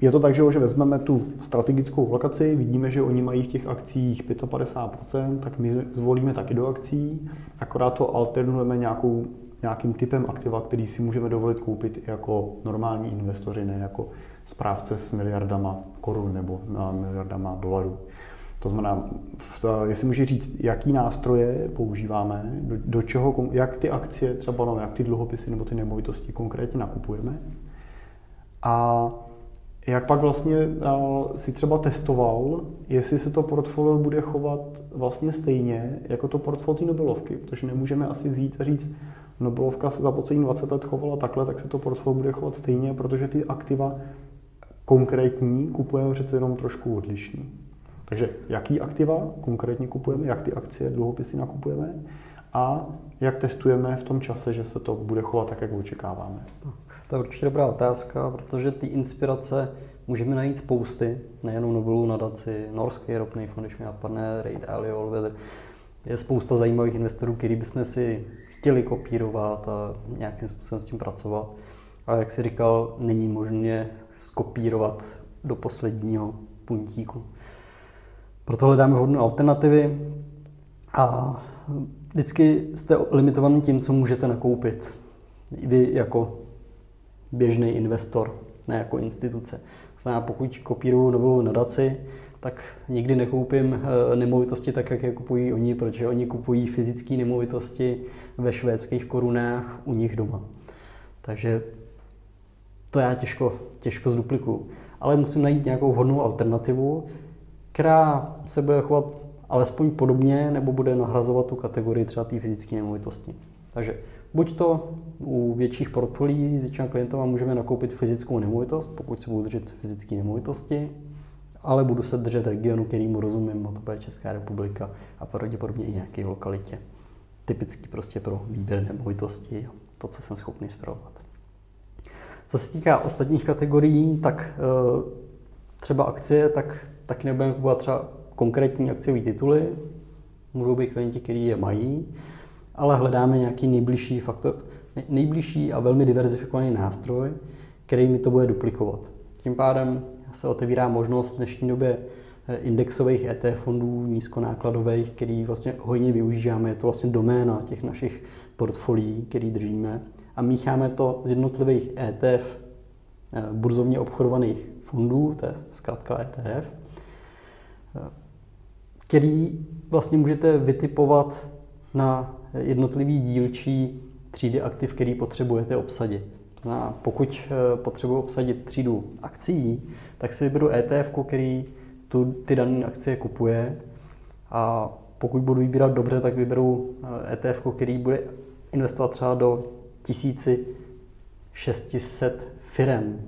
je 0.00 0.10
to 0.10 0.20
tak, 0.20 0.34
že, 0.34 0.42
že 0.50 0.58
vezmeme 0.58 0.98
tu 0.98 1.26
strategickou 1.40 2.12
lokaci, 2.12 2.56
vidíme, 2.56 2.90
že 2.90 3.02
oni 3.02 3.22
mají 3.22 3.42
v 3.42 3.46
těch 3.46 3.66
akcích 3.66 4.24
55%, 4.30 5.38
tak 5.38 5.58
my 5.58 5.84
zvolíme 5.92 6.34
taky 6.34 6.54
do 6.54 6.66
akcí, 6.66 7.30
akorát 7.60 7.90
to 7.90 8.16
alternujeme 8.16 8.76
nějakou, 8.76 9.24
nějakým 9.62 9.92
typem 9.92 10.24
aktiva, 10.28 10.60
který 10.60 10.86
si 10.86 11.02
můžeme 11.02 11.28
dovolit 11.28 11.60
koupit 11.60 12.08
jako 12.08 12.52
normální 12.64 13.12
investoři, 13.12 13.64
ne 13.64 13.78
jako 13.80 14.08
správce 14.44 14.98
s 14.98 15.12
miliardama 15.12 15.78
korun 16.00 16.34
nebo 16.34 16.60
miliardama 16.92 17.58
dolarů. 17.60 17.98
To 18.58 18.68
znamená, 18.68 19.10
jestli 19.88 20.06
může 20.06 20.26
říct, 20.26 20.56
jaký 20.60 20.92
nástroje 20.92 21.68
používáme, 21.76 22.50
do, 22.60 22.76
do 22.84 23.02
čeho, 23.02 23.48
jak 23.50 23.76
ty 23.76 23.90
akcie, 23.90 24.34
třeba 24.34 24.64
no, 24.64 24.78
jak 24.80 24.92
ty 24.92 25.04
dluhopisy 25.04 25.50
nebo 25.50 25.64
ty 25.64 25.74
nemovitosti 25.74 26.32
konkrétně 26.32 26.80
nakupujeme. 26.80 27.38
A 28.62 29.10
jak 29.86 30.06
pak 30.06 30.20
vlastně 30.20 30.56
si 31.36 31.52
třeba 31.52 31.78
testoval, 31.78 32.60
jestli 32.88 33.18
se 33.18 33.30
to 33.30 33.42
portfolio 33.42 33.98
bude 33.98 34.20
chovat 34.20 34.60
vlastně 34.94 35.32
stejně 35.32 35.98
jako 36.08 36.28
to 36.28 36.38
portfolio 36.38 36.86
Nobelovky, 36.86 37.36
protože 37.36 37.66
nemůžeme 37.66 38.06
asi 38.06 38.28
vzít 38.28 38.56
a 38.58 38.64
říct, 38.64 38.92
Nobelovka 39.40 39.90
se 39.90 40.02
za 40.02 40.10
poslední 40.10 40.44
20 40.44 40.72
let 40.72 40.84
chovala 40.84 41.16
takhle, 41.16 41.46
tak 41.46 41.60
se 41.60 41.68
to 41.68 41.78
portfolio 41.78 42.18
bude 42.18 42.32
chovat 42.32 42.56
stejně, 42.56 42.94
protože 42.94 43.28
ty 43.28 43.44
aktiva 43.44 43.94
konkrétní 44.84 45.68
kupujeme 45.68 46.14
přece 46.14 46.36
jenom 46.36 46.56
trošku 46.56 46.96
odlišný. 46.96 47.50
Takže 48.04 48.30
jaký 48.48 48.80
aktiva 48.80 49.30
konkrétně 49.40 49.86
kupujeme, 49.86 50.26
jak 50.26 50.42
ty 50.42 50.52
akcie, 50.52 50.90
dluhopisy 50.90 51.36
nakupujeme 51.36 51.94
a 52.52 52.86
jak 53.20 53.36
testujeme 53.36 53.96
v 53.96 54.02
tom 54.02 54.20
čase, 54.20 54.52
že 54.52 54.64
se 54.64 54.80
to 54.80 54.94
bude 54.94 55.22
chovat 55.22 55.48
tak, 55.48 55.60
jak 55.60 55.72
očekáváme. 55.72 56.46
To 57.08 57.16
je 57.16 57.20
určitě 57.20 57.46
dobrá 57.46 57.66
otázka, 57.66 58.30
protože 58.30 58.72
ty 58.72 58.86
inspirace 58.86 59.72
můžeme 60.06 60.34
najít 60.34 60.58
spousty, 60.58 61.18
nejenom 61.42 61.72
Nobelu 61.72 62.06
nadaci, 62.06 62.66
Norský 62.72 63.16
ropný 63.16 63.46
fond, 63.46 63.64
když 63.64 63.78
mi 63.78 63.84
napadne, 63.84 64.42
Ray 64.42 64.56
Dalio, 64.66 65.00
Allweather. 65.00 65.32
Je 66.06 66.16
spousta 66.16 66.56
zajímavých 66.56 66.94
investorů, 66.94 67.34
který 67.34 67.56
bychom 67.56 67.84
si 67.84 68.26
chtěli 68.58 68.82
kopírovat 68.82 69.68
a 69.68 69.94
nějakým 70.18 70.48
způsobem 70.48 70.78
s 70.78 70.84
tím 70.84 70.98
pracovat. 70.98 71.50
A 72.06 72.16
jak 72.16 72.30
si 72.30 72.42
říkal, 72.42 72.96
není 72.98 73.28
možné 73.28 73.90
skopírovat 74.16 75.16
do 75.44 75.56
posledního 75.56 76.34
puntíku. 76.64 77.24
Proto 78.44 78.66
hledáme 78.66 78.94
vhodné 78.94 79.18
alternativy 79.18 80.00
a 80.94 81.36
vždycky 82.08 82.66
jste 82.74 82.96
limitovaný 83.10 83.60
tím, 83.60 83.80
co 83.80 83.92
můžete 83.92 84.28
nakoupit. 84.28 84.94
Vy 85.50 85.88
jako 85.92 86.38
běžný 87.32 87.70
investor, 87.70 88.34
ne 88.68 88.76
jako 88.76 88.98
instituce. 88.98 89.60
Znamená, 90.02 90.20
pokud 90.20 90.58
kopíruju 90.58 91.10
novou 91.10 91.42
nadaci, 91.42 91.96
tak 92.40 92.62
nikdy 92.88 93.16
nekoupím 93.16 93.80
eh, 94.12 94.16
nemovitosti 94.16 94.72
tak, 94.72 94.90
jak 94.90 95.02
je 95.02 95.12
kupují 95.12 95.52
oni, 95.52 95.74
protože 95.74 96.08
oni 96.08 96.26
kupují 96.26 96.66
fyzické 96.66 97.16
nemovitosti 97.16 98.00
ve 98.38 98.52
švédských 98.52 99.04
korunách 99.04 99.80
u 99.84 99.94
nich 99.94 100.16
doma. 100.16 100.40
Takže 101.20 101.62
to 102.90 103.00
já 103.00 103.14
těžko, 103.14 103.52
těžko 103.80 104.10
zduplikuju. 104.10 104.66
Ale 105.00 105.16
musím 105.16 105.42
najít 105.42 105.64
nějakou 105.64 105.92
vhodnou 105.92 106.22
alternativu, 106.22 107.06
která 107.72 108.36
se 108.48 108.62
bude 108.62 108.80
chovat 108.80 109.04
alespoň 109.48 109.90
podobně, 109.90 110.50
nebo 110.50 110.72
bude 110.72 110.94
nahrazovat 110.94 111.46
tu 111.46 111.56
kategorii 111.56 112.04
třeba 112.04 112.24
té 112.24 112.40
fyzické 112.40 112.76
nemovitosti. 112.76 113.34
Takže 113.70 113.98
buď 114.34 114.56
to 114.56 114.90
u 115.18 115.54
větších 115.54 115.90
portfolií 115.90 116.58
s 116.58 116.60
většina 116.60 116.88
klientama 116.88 117.24
můžeme 117.24 117.54
nakoupit 117.54 117.94
fyzickou 117.94 118.38
nemovitost, 118.38 118.90
pokud 118.94 119.22
se 119.22 119.30
budu 119.30 119.42
držet 119.42 119.70
fyzické 119.70 120.14
nemovitosti, 120.14 120.90
ale 121.62 121.84
budu 121.84 122.02
se 122.02 122.16
držet 122.16 122.46
regionu, 122.46 122.84
kterýmu 122.84 123.20
rozumím, 123.20 123.66
a 123.66 123.72
to 123.72 123.80
bude 123.80 123.98
Česká 123.98 124.32
republika 124.32 124.90
a 125.18 125.26
pravděpodobně 125.26 125.84
i 125.84 125.92
nějaké 125.92 126.24
lokalitě. 126.24 126.78
Typický 127.44 127.88
prostě 127.88 128.20
pro 128.20 128.42
výběr 128.48 128.82
nemovitosti, 128.82 129.68
to, 129.98 130.08
co 130.08 130.22
jsem 130.22 130.36
schopný 130.36 130.68
zpravovat. 130.68 131.12
Co 132.48 132.58
se 132.58 132.72
týká 132.72 132.98
ostatních 132.98 133.44
kategorií, 133.44 134.18
tak 134.18 134.52
eh, 134.56 135.10
třeba 135.80 136.04
akcie, 136.04 136.48
tak 136.48 136.86
taky 137.06 137.26
nebudeme 137.26 137.52
kupovat 137.54 137.78
třeba 137.78 138.08
konkrétní 138.34 138.90
akciové 138.90 139.20
tituly, 139.20 139.68
můžou 140.54 140.74
být 140.76 140.92
klienti, 140.92 141.20
kteří 141.20 141.46
je 141.46 141.56
mají, 141.56 142.06
ale 142.76 142.96
hledáme 142.96 143.38
nějaký 143.38 143.66
nejbližší 143.66 144.20
faktor, 144.20 144.56
nejbližší 145.08 145.72
a 145.72 145.80
velmi 145.80 146.06
diverzifikovaný 146.06 146.70
nástroj, 146.70 147.32
který 147.86 148.08
mi 148.08 148.18
to 148.18 148.30
bude 148.30 148.46
duplikovat. 148.46 149.00
Tím 149.36 149.54
pádem 149.54 150.04
se 150.32 150.48
otevírá 150.48 150.88
možnost 150.88 151.34
v 151.34 151.36
dnešní 151.36 151.68
době 151.68 151.98
eh, 152.48 152.56
indexových 152.56 153.24
ETF 153.24 153.60
fondů 153.60 154.06
nízkonákladových, 154.06 155.10
který 155.10 155.44
vlastně 155.44 155.74
hojně 155.78 156.12
využíváme. 156.12 156.68
Je 156.68 156.74
to 156.74 156.86
vlastně 156.86 157.10
doména 157.10 157.62
těch 157.64 157.82
našich 157.82 158.22
portfolií, 158.56 159.26
který 159.28 159.50
držíme. 159.50 160.02
A 160.36 160.42
mícháme 160.42 160.88
to 160.88 161.20
z 161.24 161.30
jednotlivých 161.30 161.90
ETF, 161.98 162.58
eh, 163.32 163.42
burzovně 163.52 164.00
obchodovaných 164.00 164.66
fondů, 164.82 165.34
to 165.40 165.46
je 165.46 165.54
zkrátka 165.72 166.20
ETF, 166.20 166.66
eh, 167.96 168.10
který 168.98 169.66
vlastně 169.90 170.18
můžete 170.18 170.58
vytipovat 170.58 171.48
na 171.94 172.35
jednotlivý 172.58 173.20
dílčí 173.20 174.02
třídy 174.30 174.60
aktiv, 174.60 174.94
který 174.94 175.14
potřebujete 175.14 175.76
obsadit. 175.76 176.38
A 176.70 176.94
pokud 177.02 177.38
eh, 177.44 177.48
potřebuji 177.76 178.18
obsadit 178.18 178.64
třídu 178.64 179.04
akcí, 179.22 179.82
tak 180.18 180.32
si 180.32 180.44
vyberu 180.44 180.70
ETF, 180.70 181.10
který 181.26 181.64
tu, 182.08 182.32
ty 182.44 182.56
dané 182.56 182.84
akcie 182.84 183.16
kupuje 183.16 183.80
a 184.50 184.92
pokud 185.18 185.42
budu 185.42 185.60
vybírat 185.60 185.92
dobře, 185.92 186.20
tak 186.20 186.36
vyberu 186.36 186.94
ETF, 187.32 187.66
který 187.76 187.98
bude 187.98 188.20
investovat 188.72 189.10
třeba 189.10 189.34
do 189.34 189.64
1600 190.02 192.48
firem, 192.60 193.20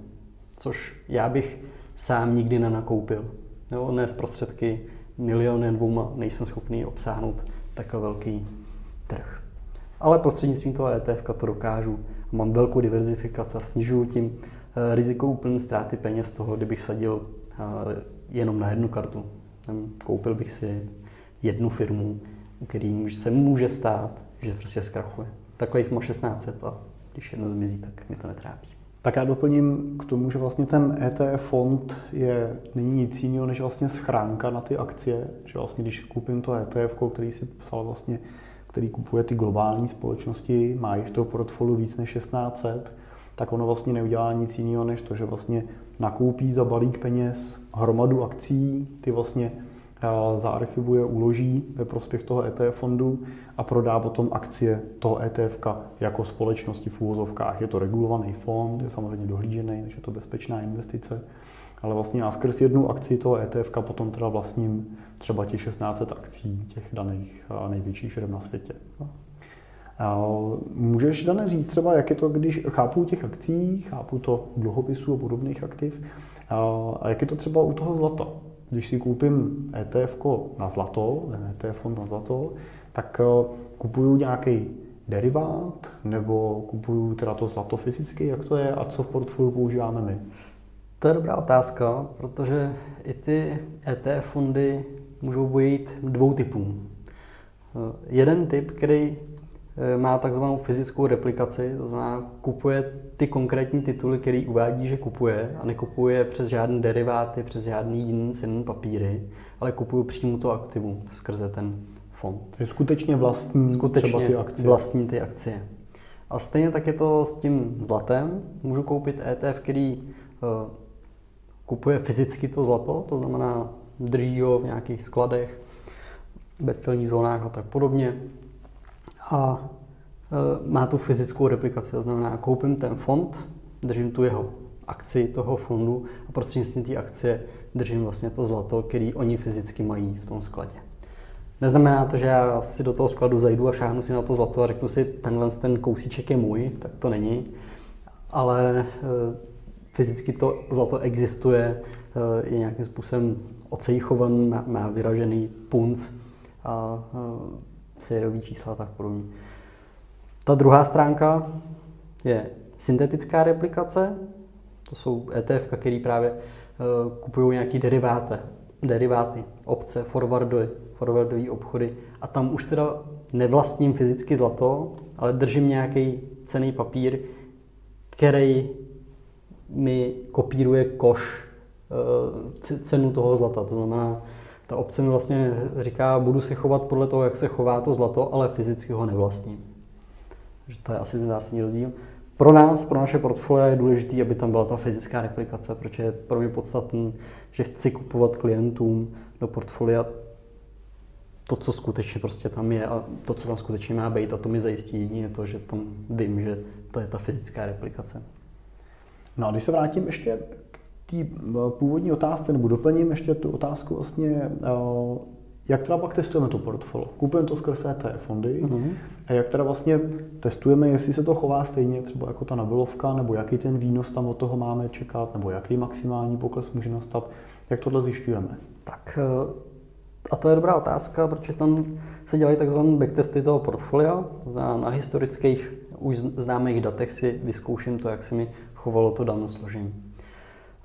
což 0.56 0.94
já 1.08 1.28
bych 1.28 1.58
sám 1.96 2.36
nikdy 2.36 2.58
nenakoupil. 2.58 3.24
Jo, 3.72 3.92
ne 3.92 4.08
z 4.08 4.12
prostředky 4.12 4.80
milionem 5.18 5.76
dvouma 5.76 6.12
nejsem 6.16 6.46
schopný 6.46 6.84
obsáhnout 6.84 7.44
takový 7.74 8.02
velký 8.02 8.46
trh. 9.08 9.42
Ale 10.00 10.18
prostřednictvím 10.18 10.72
toho 10.72 10.88
ETF 10.88 11.22
to 11.38 11.46
dokážu. 11.46 11.98
Mám 12.32 12.52
velkou 12.52 12.80
diverzifikaci 12.80 13.56
a 13.56 13.60
snižuju 13.60 14.04
tím 14.04 14.38
eh, 14.40 14.94
riziko 14.94 15.26
úplné 15.26 15.60
ztráty 15.60 15.96
peněz 15.96 16.30
toho, 16.30 16.56
kdybych 16.56 16.82
sadil 16.82 17.26
eh, 17.50 17.56
jenom 18.28 18.60
na 18.60 18.70
jednu 18.70 18.88
kartu. 18.88 19.24
Koupil 20.04 20.34
bych 20.34 20.50
si 20.52 20.88
jednu 21.42 21.68
firmu, 21.68 22.20
u 22.60 22.66
který 22.66 23.10
se 23.10 23.30
může 23.30 23.68
stát, 23.68 24.22
že 24.42 24.54
prostě 24.54 24.82
zkrachuje. 24.82 25.28
Takových 25.56 25.90
má 25.90 26.00
16 26.00 26.48
a 26.62 26.78
když 27.12 27.32
jedno 27.32 27.50
zmizí, 27.50 27.78
tak 27.78 28.08
mi 28.08 28.16
to 28.16 28.28
netrápí. 28.28 28.68
Tak 29.02 29.16
já 29.16 29.24
doplním 29.24 29.98
k 29.98 30.04
tomu, 30.04 30.30
že 30.30 30.38
vlastně 30.38 30.66
ten 30.66 30.96
ETF 31.02 31.42
fond 31.42 31.96
je, 32.12 32.60
není 32.74 32.92
nic 32.92 33.22
jiného 33.22 33.46
než 33.46 33.60
vlastně 33.60 33.88
schránka 33.88 34.50
na 34.50 34.60
ty 34.60 34.76
akcie, 34.76 35.30
že 35.44 35.58
vlastně 35.58 35.82
když 35.84 36.00
koupím 36.00 36.42
to 36.42 36.54
ETF, 36.54 36.94
který 37.12 37.32
si 37.32 37.46
psal 37.46 37.84
vlastně, 37.84 38.18
který 38.78 38.90
kupuje 38.90 39.24
ty 39.24 39.34
globální 39.34 39.88
společnosti, 39.88 40.76
má 40.80 40.96
jich 40.96 41.10
toho 41.10 41.24
portfoliu 41.24 41.76
víc 41.76 41.96
než 41.96 42.12
1600, 42.12 42.92
tak 43.34 43.52
ono 43.52 43.66
vlastně 43.66 43.92
neudělá 43.92 44.32
nic 44.32 44.58
jiného, 44.58 44.84
než 44.84 45.02
to, 45.02 45.14
že 45.14 45.24
vlastně 45.24 45.64
nakoupí 45.98 46.52
za 46.52 46.64
balík 46.64 46.98
peněz 46.98 47.60
hromadu 47.74 48.24
akcí, 48.24 48.88
ty 49.00 49.10
vlastně 49.10 49.52
zaarchivuje, 50.36 51.04
uloží 51.04 51.64
ve 51.74 51.84
prospěch 51.84 52.22
toho 52.22 52.44
ETF 52.44 52.76
fondu 52.76 53.18
a 53.56 53.62
prodá 53.62 54.00
potom 54.00 54.28
akcie 54.32 54.82
toho 54.98 55.22
ETF 55.22 55.58
jako 56.00 56.24
společnosti 56.24 56.90
v 56.90 57.00
úvozovkách. 57.00 57.60
Je 57.60 57.66
to 57.66 57.78
regulovaný 57.78 58.32
fond, 58.32 58.82
je 58.82 58.90
samozřejmě 58.90 59.26
dohlížený, 59.26 59.82
takže 59.82 59.96
je 59.96 60.02
to 60.02 60.10
bezpečná 60.10 60.60
investice, 60.60 61.24
ale 61.82 61.94
vlastně 61.94 62.22
já 62.22 62.30
skrz 62.30 62.60
jednu 62.60 62.90
akci 62.90 63.16
toho 63.16 63.36
ETF 63.36 63.70
potom 63.80 64.10
teda 64.10 64.28
vlastním 64.28 64.98
třeba 65.18 65.44
těch 65.44 65.60
16 65.60 66.02
akcí 66.12 66.64
těch 66.68 66.88
daných 66.92 67.44
největších 67.68 68.12
firm 68.12 68.30
na 68.30 68.40
světě. 68.40 68.74
Můžeš, 70.74 71.24
Dane, 71.24 71.48
říct 71.48 71.66
třeba, 71.66 71.94
jak 71.94 72.10
je 72.10 72.16
to, 72.16 72.28
když 72.28 72.60
chápu 72.68 73.04
těch 73.04 73.24
akcí, 73.24 73.82
chápu 73.82 74.18
to 74.18 74.48
dluhopisů 74.56 75.14
a 75.14 75.16
podobných 75.16 75.64
aktiv, 75.64 76.02
a 77.00 77.08
jak 77.08 77.20
je 77.20 77.26
to 77.26 77.36
třeba 77.36 77.62
u 77.62 77.72
toho 77.72 77.94
zlata? 77.94 78.26
Když 78.70 78.88
si 78.88 78.98
koupím 78.98 79.70
ETF 79.80 80.16
na 80.58 80.68
zlato, 80.68 81.28
ETF 81.50 81.80
fond 81.80 81.98
na 81.98 82.06
zlato, 82.06 82.52
tak 82.92 83.20
eh, 83.20 83.44
kupuju 83.78 84.16
nějaký 84.16 84.66
derivát, 85.08 85.92
nebo 86.04 86.64
kupuju 86.70 87.14
teda 87.14 87.34
to 87.34 87.48
zlato 87.48 87.76
fyzicky, 87.76 88.26
jak 88.26 88.44
to 88.44 88.56
je 88.56 88.72
a 88.72 88.84
co 88.84 89.02
v 89.02 89.06
portfoliu 89.06 89.50
používáme 89.50 90.00
my? 90.02 90.18
To 90.98 91.08
je 91.08 91.14
dobrá 91.14 91.36
otázka, 91.36 92.06
protože 92.16 92.72
i 93.04 93.14
ty 93.14 93.58
ETF 93.86 94.26
fondy 94.26 94.84
můžou 95.22 95.46
být 95.46 95.98
dvou 96.02 96.34
typů. 96.34 96.74
Jeden 98.06 98.46
typ, 98.46 98.70
který 98.70 99.16
eh, 99.76 99.96
má 99.98 100.18
takzvanou 100.18 100.56
fyzickou 100.56 101.06
replikaci, 101.06 101.74
to 101.78 101.88
znamená 101.88 102.30
kupuje 102.40 102.92
ty 103.16 103.26
konkrétní 103.26 103.82
tituly, 103.82 104.18
který 104.18 104.46
uvádí, 104.46 104.86
že 104.86 104.96
kupuje 104.96 105.56
a 105.62 105.66
nekupuje 105.66 106.24
přes 106.24 106.48
žádné 106.48 106.80
deriváty, 106.80 107.42
přes 107.42 107.64
žádný 107.64 108.06
jiný 108.06 108.32
cenný 108.32 108.64
papíry, 108.64 109.22
ale 109.60 109.72
kupuje 109.72 110.04
přímo 110.04 110.38
to 110.38 110.52
aktivum 110.52 111.02
skrze 111.10 111.48
ten 111.48 111.80
fond. 112.12 112.56
Je 112.60 112.66
skutečně 112.66 113.16
vlastní 113.16 113.70
skutečně 113.70 114.08
třeba 114.08 114.26
ty 114.26 114.36
akcie. 114.36 114.66
vlastní 114.66 115.06
ty 115.06 115.20
akcie. 115.20 115.68
A 116.30 116.38
stejně 116.38 116.70
tak 116.70 116.86
je 116.86 116.92
to 116.92 117.24
s 117.24 117.40
tím 117.40 117.76
zlatem. 117.80 118.42
Můžu 118.62 118.82
koupit 118.82 119.20
ETF, 119.26 119.60
který 119.60 120.02
uh, 120.42 120.70
kupuje 121.68 121.98
fyzicky 121.98 122.48
to 122.48 122.64
zlato, 122.64 123.04
to 123.08 123.18
znamená 123.18 123.68
drží 124.00 124.40
ho 124.40 124.58
v 124.58 124.64
nějakých 124.64 125.02
skladech, 125.02 125.60
bezcelních 126.60 127.08
zónách 127.08 127.42
a 127.42 127.48
tak 127.48 127.64
podobně. 127.64 128.16
A 129.30 129.52
uh, 129.52 130.70
má 130.70 130.86
tu 130.86 130.98
fyzickou 130.98 131.48
replikaci, 131.48 131.90
to 131.90 132.02
znamená, 132.02 132.36
koupím 132.36 132.76
ten 132.76 132.94
fond, 132.94 133.46
držím 133.82 134.10
tu 134.10 134.24
jeho 134.24 134.50
akci 134.86 135.28
toho 135.28 135.56
fondu 135.56 136.04
a 136.28 136.32
prostřednictvím 136.32 136.84
té 136.84 136.96
akcie 136.96 137.40
držím 137.74 138.04
vlastně 138.04 138.30
to 138.30 138.44
zlato, 138.44 138.82
který 138.82 139.14
oni 139.14 139.36
fyzicky 139.36 139.82
mají 139.82 140.14
v 140.14 140.24
tom 140.24 140.42
skladě. 140.42 140.76
Neznamená 141.60 142.04
to, 142.04 142.16
že 142.16 142.26
já 142.26 142.62
si 142.62 142.82
do 142.82 142.92
toho 142.92 143.08
skladu 143.08 143.40
zajdu 143.40 143.68
a 143.68 143.72
šáhnu 143.72 144.02
si 144.02 144.12
na 144.12 144.22
to 144.22 144.34
zlato 144.34 144.62
a 144.62 144.66
řeknu 144.66 144.88
si, 144.88 145.04
tenhle 145.04 145.50
ten 145.50 145.78
kousíček 145.78 146.30
je 146.30 146.36
můj, 146.36 146.70
tak 146.78 146.90
to 146.98 147.08
není. 147.08 147.46
Ale 148.30 148.86
eh, 149.02 149.47
fyzicky 149.98 150.32
to 150.32 150.62
zlato 150.70 150.98
existuje, 150.98 151.82
eh, 151.82 152.48
je 152.48 152.58
nějakým 152.58 152.84
způsobem 152.84 153.36
ocejchovan, 153.68 154.48
má, 154.48 154.64
má 154.66 154.88
vyražený 154.88 155.48
punc 155.68 156.10
a 156.64 157.04
eh, 157.14 157.18
sériový 157.98 158.40
čísla 158.40 158.72
a 158.72 158.76
tak 158.76 158.88
podobně. 158.88 159.22
Ta 160.44 160.54
druhá 160.54 160.84
stránka 160.84 161.46
je 162.24 162.46
syntetická 162.78 163.44
replikace, 163.44 164.18
to 164.88 164.94
jsou 164.94 165.26
ETF, 165.34 165.66
které 165.76 165.98
právě 166.02 166.32
kupují 167.20 167.58
nějaký 167.58 167.78
deriváty, 167.78 168.34
deriváty, 168.82 169.44
obce, 169.64 170.02
forwardy, 170.02 170.68
forwardové 170.94 171.50
obchody 171.50 171.94
a 172.20 172.26
tam 172.26 172.54
už 172.54 172.64
teda 172.64 173.02
nevlastním 173.32 173.92
fyzicky 173.92 174.36
zlato, 174.36 174.96
ale 175.18 175.32
držím 175.32 175.68
nějaký 175.68 176.20
cený 176.46 176.72
papír, 176.72 177.18
který 178.10 178.68
mi 179.68 180.14
kopíruje 180.32 180.84
koš 180.84 181.44
eh, 182.70 182.78
cenu 182.82 183.12
toho 183.12 183.36
zlata. 183.36 183.64
To 183.64 183.74
znamená, 183.74 184.22
ta 184.66 184.76
obce 184.76 185.02
mi 185.02 185.08
vlastně 185.08 185.52
říká, 185.80 186.18
budu 186.18 186.40
se 186.40 186.54
chovat 186.54 186.82
podle 186.82 187.06
toho, 187.06 187.24
jak 187.24 187.36
se 187.36 187.48
chová 187.48 187.80
to 187.80 187.94
zlato, 187.94 188.34
ale 188.34 188.48
fyzicky 188.48 188.92
ho 188.92 189.06
nevlastním. 189.06 189.64
Takže 190.66 190.80
to 190.82 190.92
je 190.92 190.98
asi 190.98 191.18
ten 191.18 191.28
zásadní 191.28 191.62
rozdíl. 191.62 191.92
Pro 192.36 192.52
nás, 192.52 192.84
pro 192.84 193.00
naše 193.00 193.18
portfolio 193.18 193.66
je 193.66 193.76
důležité, 193.76 194.22
aby 194.22 194.34
tam 194.34 194.50
byla 194.50 194.64
ta 194.64 194.76
fyzická 194.76 195.22
replikace, 195.22 195.74
protože 195.74 196.02
je 196.02 196.12
pro 196.12 196.38
mě 196.38 196.48
podstatné, 196.48 197.12
že 197.50 197.64
chci 197.64 197.90
kupovat 197.90 198.36
klientům 198.36 199.14
do 199.40 199.48
portfolia 199.48 200.06
to, 201.48 201.56
co 201.56 201.72
skutečně 201.72 202.20
prostě 202.20 202.48
tam 202.48 202.72
je 202.72 202.86
a 202.86 203.04
to, 203.24 203.34
co 203.34 203.48
tam 203.48 203.56
skutečně 203.56 203.94
má 203.94 204.10
být 204.10 204.32
a 204.32 204.36
to 204.36 204.48
mi 204.48 204.60
zajistí 204.60 205.00
jedině 205.00 205.28
to, 205.28 205.46
že 205.46 205.58
tam 205.58 205.84
vím, 206.10 206.40
že 206.40 206.58
to 206.90 207.00
je 207.00 207.06
ta 207.06 207.18
fyzická 207.18 207.66
replikace. 207.66 208.22
No 209.38 209.48
a 209.48 209.50
když 209.50 209.62
se 209.62 209.72
vrátím 209.72 210.06
ještě 210.06 210.38
k 211.06 211.10
té 211.10 211.16
eh, 211.16 211.70
původní 211.78 212.12
otázce, 212.12 212.52
nebo 212.52 212.68
doplním 212.68 213.10
ještě 213.10 213.34
tu 213.34 213.50
otázku 213.50 213.94
vlastně, 213.94 214.28
eh, 214.28 215.18
jak 215.68 215.82
teda 215.82 215.98
pak 215.98 216.14
testujeme 216.14 216.48
to 216.48 216.58
portfolio? 216.58 217.08
Kupujeme 217.16 217.48
to 217.48 217.56
skrz 217.56 217.82
té 217.82 218.14
fondy 218.18 218.62
mm-hmm. 218.62 218.90
a 219.26 219.32
jak 219.32 219.48
teda 219.48 219.64
vlastně 219.64 220.00
testujeme, 220.40 220.88
jestli 220.88 221.14
se 221.14 221.22
to 221.22 221.34
chová 221.34 221.64
stejně 221.64 222.02
třeba 222.02 222.26
jako 222.26 222.44
ta 222.44 222.54
nabilovka, 222.54 223.12
nebo 223.14 223.34
jaký 223.34 223.58
ten 223.58 223.78
výnos 223.78 224.10
tam 224.10 224.26
od 224.26 224.36
toho 224.36 224.56
máme 224.56 224.88
čekat, 224.88 225.34
nebo 225.34 225.50
jaký 225.50 225.76
maximální 225.76 226.36
pokles 226.36 226.72
může 226.72 226.90
nastat, 226.90 227.30
jak 227.70 227.80
tohle 227.80 228.02
zjišťujeme? 228.02 228.58
Tak 228.84 229.18
eh, 229.22 229.68
a 230.30 230.36
to 230.36 230.48
je 230.48 230.54
dobrá 230.54 230.74
otázka, 230.74 231.28
protože 231.28 231.52
tam 231.52 231.84
se 232.26 232.38
dělají 232.38 232.56
takzvané 232.56 232.96
backtesty 232.96 233.42
toho 233.42 233.58
portfolia. 233.58 234.24
Na 234.54 234.88
historických 234.88 235.74
už 235.98 236.18
známých 236.18 236.80
datech 236.82 237.12
si 237.12 237.40
vyzkouším 237.44 237.98
to, 237.98 238.08
jak 238.08 238.22
se 238.22 238.34
mi 238.34 238.50
chovalo 238.82 239.10
to 239.10 239.24
dané 239.24 239.48
složení. 239.48 239.94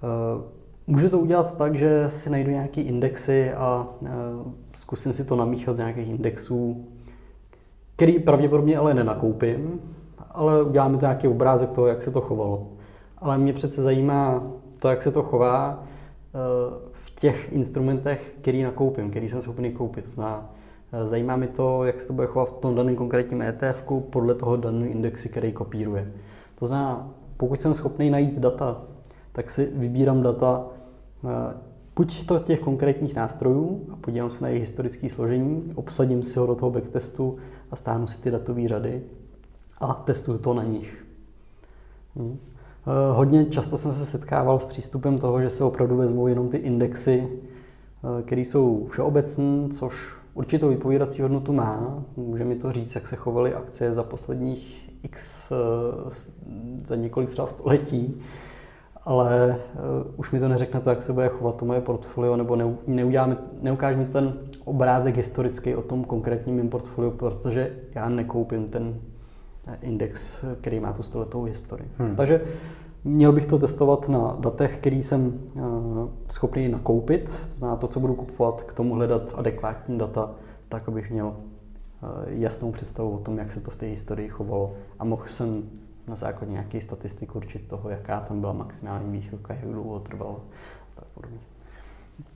Eh, 0.03 0.43
můžu 0.88 1.10
to 1.10 1.19
udělat 1.19 1.58
tak, 1.58 1.75
že 1.75 2.10
si 2.10 2.29
najdu 2.29 2.51
nějaké 2.51 2.82
indexy 2.82 3.51
a 3.53 3.88
eh, 4.06 4.10
zkusím 4.75 5.13
si 5.13 5.25
to 5.25 5.36
namíchat 5.36 5.75
z 5.75 5.79
nějakých 5.79 6.08
indexů, 6.08 6.88
který 7.95 8.19
pravděpodobně 8.19 8.77
ale 8.77 8.93
nenakoupím, 8.93 9.79
ale 10.32 10.63
uděláme 10.63 10.97
to 10.97 11.06
nějaký 11.06 11.27
obrázek 11.27 11.71
toho, 11.71 11.88
jak 11.88 12.01
se 12.01 12.12
to 12.12 12.21
chovalo. 12.21 12.67
Ale 13.17 13.38
mě 13.38 13.53
přece 13.53 13.82
zajímá 13.82 14.43
to, 14.79 14.89
jak 14.89 15.01
se 15.01 15.12
to 15.12 15.23
chová 15.23 15.84
eh, 16.36 16.93
těch 17.23 17.53
instrumentech, 17.53 18.36
který 18.41 18.63
nakoupím, 18.63 19.10
který 19.10 19.29
jsem 19.29 19.41
schopný 19.41 19.71
koupit. 19.71 20.06
To 20.06 20.12
znamená, 20.12 20.49
eh, 20.93 21.08
zajímá 21.08 21.36
mě 21.36 21.47
to, 21.47 21.86
jak 21.86 22.01
se 22.01 22.08
to 22.08 22.13
bude 22.13 22.27
chovat 22.27 22.49
v 22.49 22.60
tom 22.60 22.75
daném 22.75 22.95
konkrétním 22.95 23.41
ETF 23.41 23.84
podle 24.10 24.36
toho 24.36 24.58
daného 24.58 24.91
indexu, 24.91 25.29
který 25.29 25.51
kopíruje. 25.51 26.12
To 26.60 26.65
znamená, 26.65 27.10
pokud 27.38 27.62
jsem 27.62 27.74
schopný 27.74 28.10
najít 28.10 28.39
data, 28.39 28.82
tak 29.32 29.52
si 29.52 29.69
vybírám 29.76 30.24
data 30.24 30.65
eh, 31.26 31.58
buď 31.96 32.26
to 32.26 32.39
těch 32.39 32.60
konkrétních 32.60 33.15
nástrojů 33.15 33.88
a 33.93 33.96
podívám 33.96 34.30
se 34.30 34.43
na 34.43 34.48
jejich 34.48 34.63
historické 34.63 35.10
složení, 35.10 35.72
obsadím 35.76 36.24
si 36.24 36.39
ho 36.39 36.48
do 36.48 36.56
toho 36.56 36.72
backtestu 36.72 37.38
a 37.72 37.76
stáhnu 37.76 38.08
si 38.08 38.22
ty 38.22 38.32
datové 38.32 38.67
řady 38.67 39.04
a 39.82 39.93
testuju 39.93 40.38
to 40.38 40.54
na 40.54 40.63
nich. 40.63 41.06
Hmm. 42.15 42.38
Hodně 43.12 43.46
často 43.46 43.78
jsem 43.78 43.93
se 43.93 44.06
setkával 44.06 44.60
s 44.60 44.65
přístupem 44.65 45.17
toho, 45.17 45.41
že 45.41 45.50
se 45.50 45.63
opravdu 45.63 45.98
vezmou 45.98 46.28
jenom 46.28 46.50
ty 46.50 46.58
indexy, 46.58 47.28
eh, 47.30 48.24
které 48.24 48.41
jsou 48.41 48.86
všeobecné, 48.86 49.69
což 49.74 50.15
určitou 50.34 50.69
vypovídací 50.69 51.22
hodnotu 51.22 51.54
má. 51.54 52.04
Může 52.17 52.46
mi 52.46 52.56
to 52.56 52.72
říct, 52.72 52.96
jak 52.96 53.08
se 53.08 53.15
chovaly 53.15 53.54
akcie 53.54 53.93
za 53.93 54.04
posledních 54.04 54.89
x, 55.04 55.52
eh, 55.52 56.12
za 56.86 56.96
několik 56.96 57.30
třeba 57.30 57.48
století, 57.48 58.22
ale 59.06 59.56
už 60.17 60.32
mi 60.32 60.39
to 60.39 60.48
neřekne 60.48 60.80
to, 60.80 60.89
jak 60.89 61.02
se 61.02 61.13
bude 61.13 61.28
chovat 61.30 61.56
to 61.56 61.65
moje 61.65 61.82
portfolio, 61.82 62.38
nebo 62.38 62.58
neuděláme, 62.88 63.38
neukáže 63.62 63.98
mi 63.98 64.06
ten 64.06 64.34
obrázek 64.65 65.17
historický 65.17 65.76
o 65.76 65.82
tom 65.82 66.04
konkrétním 66.04 66.56
mým 66.56 66.69
portfoliu, 66.69 67.12
protože 67.12 67.72
já 67.96 68.10
nekoupím 68.10 68.67
ten 68.67 68.96
index, 69.82 70.43
který 70.62 70.80
má 70.80 70.93
tu 70.93 71.04
stoletou 71.04 71.43
historii. 71.43 71.89
Hmm. 71.98 72.15
Takže 72.15 72.41
měl 73.03 73.31
bych 73.31 73.45
to 73.45 73.59
testovat 73.59 74.09
na 74.09 74.37
datech, 74.39 74.77
který 74.77 75.03
jsem 75.03 75.41
eh, 75.57 75.61
schopný 76.29 76.67
nakoupit, 76.67 77.31
to 77.51 77.57
znamená 77.57 77.77
to, 77.77 77.87
co 77.87 77.99
budu 77.99 78.15
kupovat, 78.15 78.63
k 78.63 78.73
tomu 78.73 78.95
hledat 78.95 79.33
adekvátní 79.35 79.97
data, 79.97 80.31
tak 80.69 80.87
abych 80.87 81.11
měl 81.11 81.35
eh, 81.35 82.05
jasnou 82.25 82.71
představu 82.71 83.11
o 83.11 83.19
tom, 83.19 83.37
jak 83.37 83.51
se 83.51 83.59
to 83.59 83.71
v 83.71 83.75
té 83.75 83.85
historii 83.85 84.29
chovalo 84.29 84.73
a 84.99 85.05
mohl 85.05 85.25
jsem 85.25 85.63
na 86.07 86.15
základě 86.15 86.51
nějaké 86.51 86.81
statistiky 86.81 87.31
určit 87.35 87.67
toho, 87.67 87.89
jaká 87.89 88.19
tam 88.19 88.39
byla 88.39 88.53
maximální 88.53 89.11
výchylka, 89.11 89.53
jak 89.53 89.65
dlouho 89.65 89.99
trvalo 89.99 90.39
a 90.91 90.95
tak 90.95 91.07
podobně. 91.13 91.39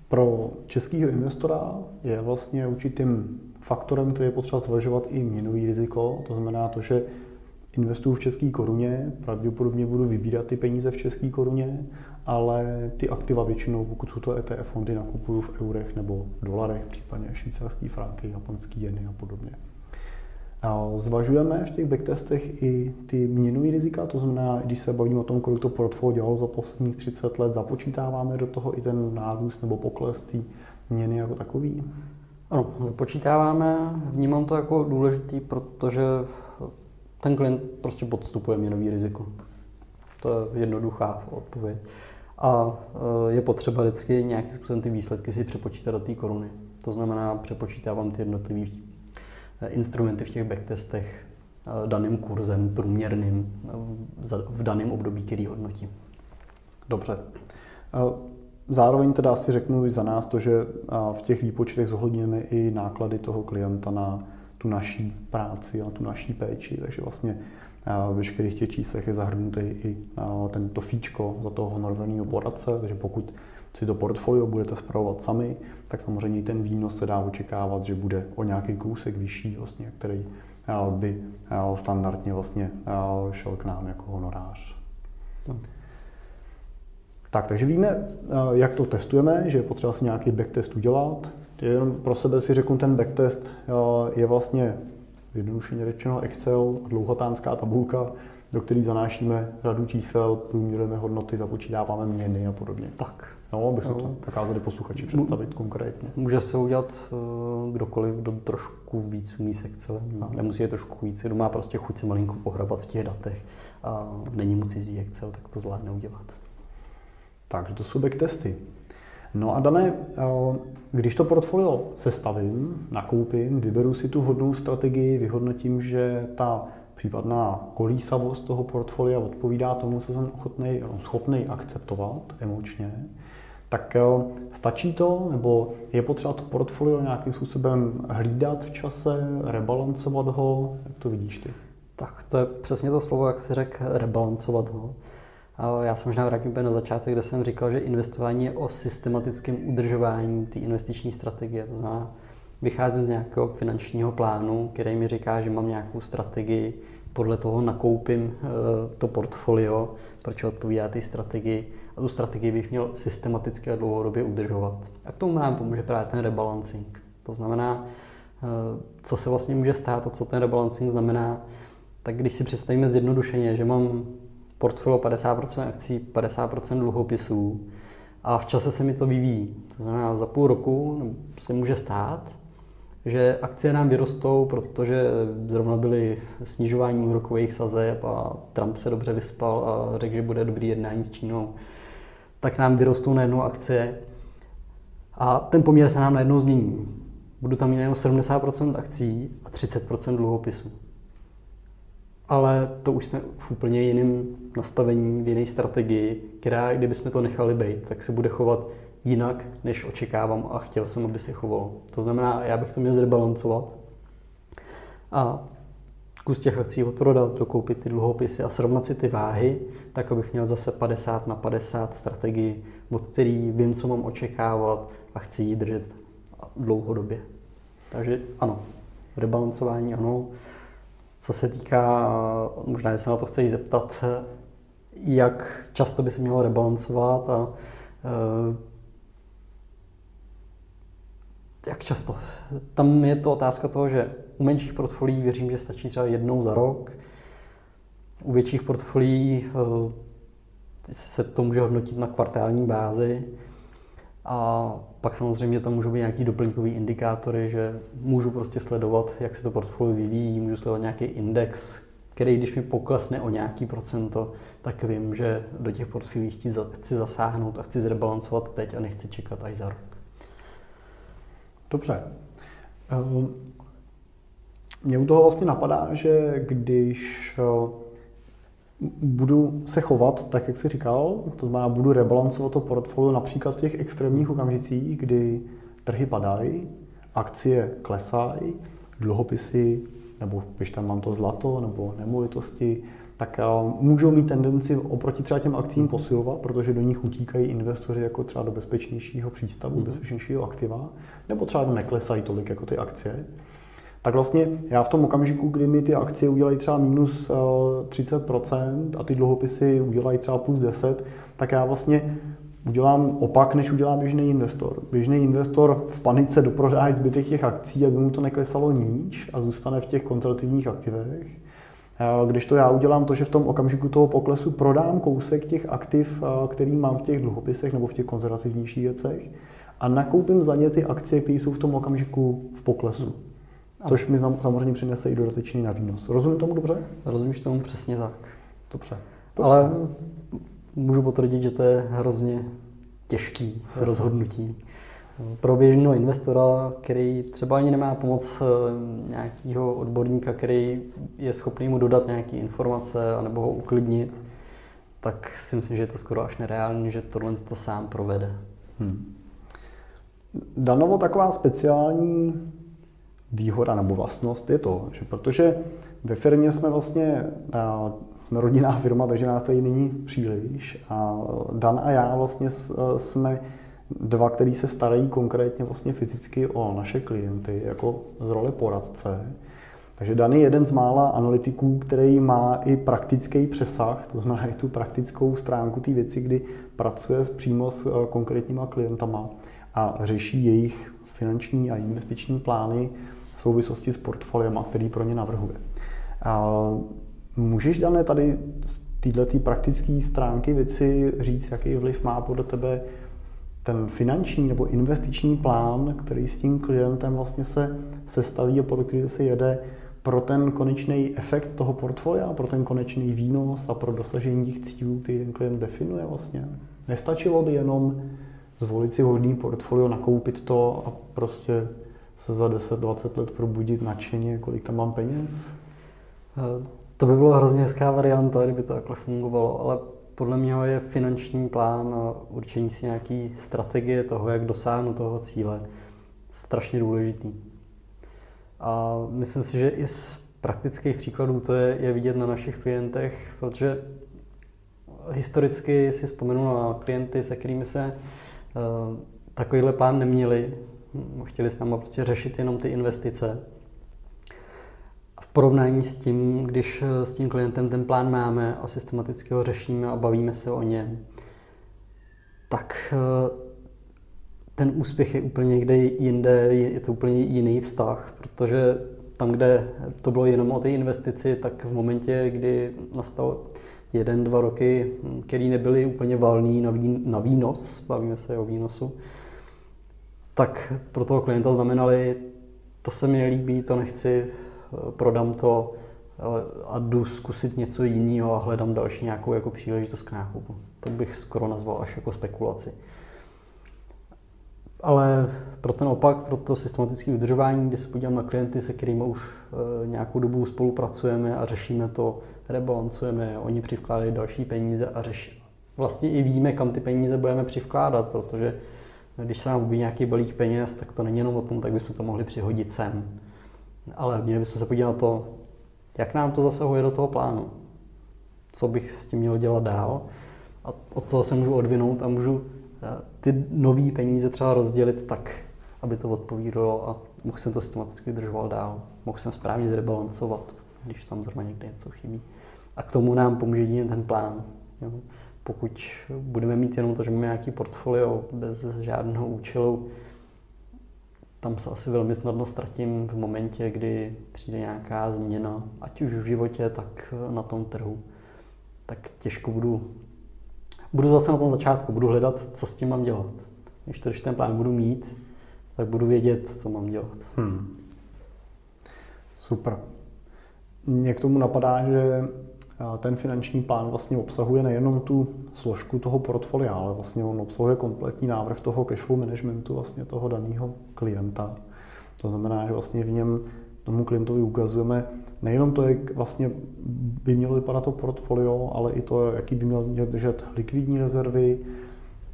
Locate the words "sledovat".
258.60-259.14, 260.58-260.82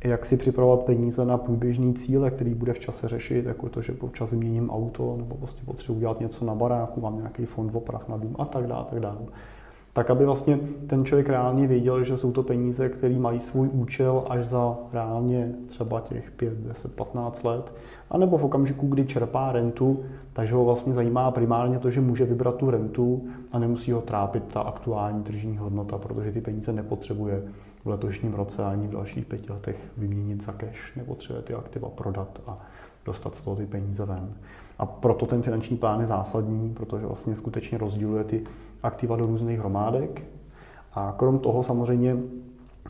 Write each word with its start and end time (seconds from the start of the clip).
jak 0.03 0.25
si 0.25 0.37
připravovat 0.37 0.83
peníze 0.83 1.25
na 1.25 1.37
průběžný 1.37 1.93
cíle, 1.93 2.31
který 2.31 2.53
bude 2.53 2.73
v 2.73 2.79
čase 2.79 3.07
řešit, 3.07 3.45
jako 3.45 3.69
to, 3.69 3.81
že 3.81 3.93
občas 3.99 4.31
vyměním 4.31 4.69
auto, 4.69 5.15
nebo 5.17 5.35
prostě 5.35 5.61
potřebuji 5.65 5.97
udělat 5.97 6.19
něco 6.19 6.45
na 6.45 6.55
baráku, 6.55 7.01
mám 7.01 7.17
nějaký 7.17 7.45
fond 7.45 7.75
oprav 7.75 8.09
na 8.09 8.17
dům 8.17 8.35
a 8.39 8.45
tak 8.45 8.67
dále, 8.67 8.85
tak 8.89 8.99
dále 8.99 9.17
tak 9.93 10.09
aby 10.09 10.25
vlastně 10.25 10.59
ten 10.87 11.05
člověk 11.05 11.29
reálně 11.29 11.67
věděl, 11.67 12.03
že 12.03 12.17
jsou 12.17 12.31
to 12.31 12.43
peníze, 12.43 12.89
které 12.89 13.19
mají 13.19 13.39
svůj 13.39 13.69
účel 13.73 14.23
až 14.29 14.45
za 14.45 14.77
reálně 14.93 15.51
třeba 15.67 16.01
těch 16.01 16.31
5, 16.31 16.53
10, 16.53 16.95
15 16.95 17.43
let, 17.43 17.73
anebo 18.09 18.37
v 18.37 18.45
okamžiku, 18.45 18.87
kdy 18.87 19.05
čerpá 19.05 19.51
rentu, 19.51 20.03
takže 20.33 20.55
ho 20.55 20.65
vlastně 20.65 20.93
zajímá 20.93 21.31
primárně 21.31 21.79
to, 21.79 21.89
že 21.89 22.01
může 22.01 22.25
vybrat 22.25 22.55
tu 22.55 22.71
rentu 22.71 23.27
a 23.51 23.59
nemusí 23.59 23.91
ho 23.91 24.01
trápit 24.01 24.43
ta 24.43 24.61
aktuální 24.61 25.23
tržní 25.23 25.57
hodnota, 25.57 25.97
protože 25.97 26.31
ty 26.31 26.41
peníze 26.41 26.73
nepotřebuje 26.73 27.43
v 27.85 27.87
letošním 27.87 28.33
roce 28.33 28.65
ani 28.65 28.87
v 28.87 28.91
dalších 28.91 29.25
pěti 29.25 29.51
letech 29.51 29.91
vyměnit 29.97 30.45
za 30.45 30.51
cash, 30.51 30.95
nepotřebuje 30.95 31.43
ty 31.43 31.53
aktiva 31.53 31.89
prodat 31.89 32.41
a 32.47 32.57
dostat 33.05 33.35
z 33.35 33.41
toho 33.41 33.55
ty 33.55 33.65
peníze 33.65 34.05
ven. 34.05 34.33
A 34.79 34.85
proto 34.85 35.25
ten 35.25 35.41
finanční 35.41 35.77
plán 35.77 36.01
je 36.01 36.07
zásadní, 36.07 36.73
protože 36.73 37.05
vlastně 37.05 37.35
skutečně 37.35 37.77
rozděluje 37.77 38.23
ty 38.23 38.43
aktiva 38.83 39.15
do 39.15 39.25
různých 39.25 39.59
hromádek. 39.59 40.23
A 40.93 41.15
krom 41.17 41.39
toho 41.39 41.63
samozřejmě 41.63 42.17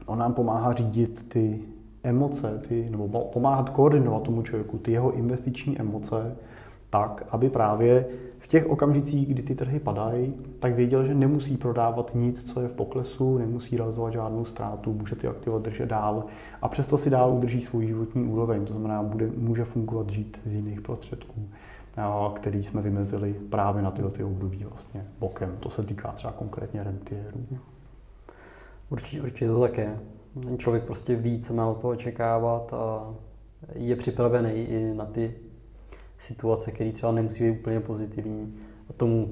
on 0.06 0.20
nám 0.20 0.34
pomáhá 0.34 0.74
řídit 0.74 1.30
ty 1.30 1.60
emoce, 2.04 2.62
ty, 2.68 2.90
nebo 2.90 3.08
pomáhat 3.34 3.70
koordinovat 3.70 4.24
tomu 4.24 4.42
člověku 4.42 4.78
ty 4.78 4.92
jeho 4.92 5.12
investiční 5.12 5.80
emoce 5.80 6.36
tak, 6.90 7.26
aby 7.30 7.50
právě 7.50 8.06
v 8.38 8.48
těch 8.48 8.70
okamžicích, 8.70 9.28
kdy 9.28 9.44
ty 9.44 9.56
trhy 9.56 9.80
padají, 9.80 10.34
tak 10.60 10.76
věděl, 10.76 11.06
že 11.06 11.14
nemusí 11.14 11.58
prodávat 11.58 12.12
nic, 12.16 12.54
co 12.54 12.62
je 12.62 12.68
v 12.68 12.74
poklesu, 12.74 13.38
nemusí 13.38 13.78
realizovat 13.78 14.14
žádnou 14.14 14.46
ztrátu, 14.46 14.94
může 14.94 15.16
ty 15.16 15.28
aktiva 15.28 15.60
držet 15.60 15.86
dál 15.86 16.24
a 16.62 16.68
přesto 16.68 16.98
si 16.98 17.10
dál 17.10 17.34
udrží 17.34 17.62
svůj 17.62 17.88
životní 17.88 18.26
úroveň, 18.26 18.66
to 18.66 18.74
znamená, 18.74 19.04
bude, 19.04 19.30
může 19.38 19.66
fungovat 19.66 20.10
žít 20.10 20.42
z 20.46 20.54
jiných 20.54 20.82
prostředků 20.82 21.50
který 22.36 22.64
jsme 22.64 22.82
vymezili 22.82 23.34
právě 23.34 23.82
na 23.82 23.92
tyhle 23.92 24.12
ty 24.12 24.24
období 24.24 24.66
vlastně 24.70 25.06
bokem. 25.20 25.58
To 25.60 25.70
se 25.70 25.84
týká 25.84 26.12
třeba 26.12 26.34
konkrétně 26.34 26.84
rentiérů. 26.84 27.44
Určitě, 28.90 29.22
určitě 29.22 29.48
to 29.48 29.62
tak 29.62 29.78
je. 29.78 30.00
Ten 30.44 30.58
člověk 30.58 30.84
prostě 30.84 31.16
ví, 31.16 31.40
co 31.40 31.54
má 31.54 31.68
od 31.68 31.82
toho 31.82 31.94
očekávat 31.94 32.74
a 32.74 33.14
je 33.76 33.96
připravený 33.96 34.52
i 34.52 34.94
na 34.94 35.06
ty 35.06 35.36
situace, 36.18 36.72
které 36.72 36.92
třeba 36.92 37.12
nemusí 37.12 37.44
být 37.44 37.60
úplně 37.60 37.80
pozitivní. 37.80 38.56
A 38.90 38.94
tomu 38.94 39.30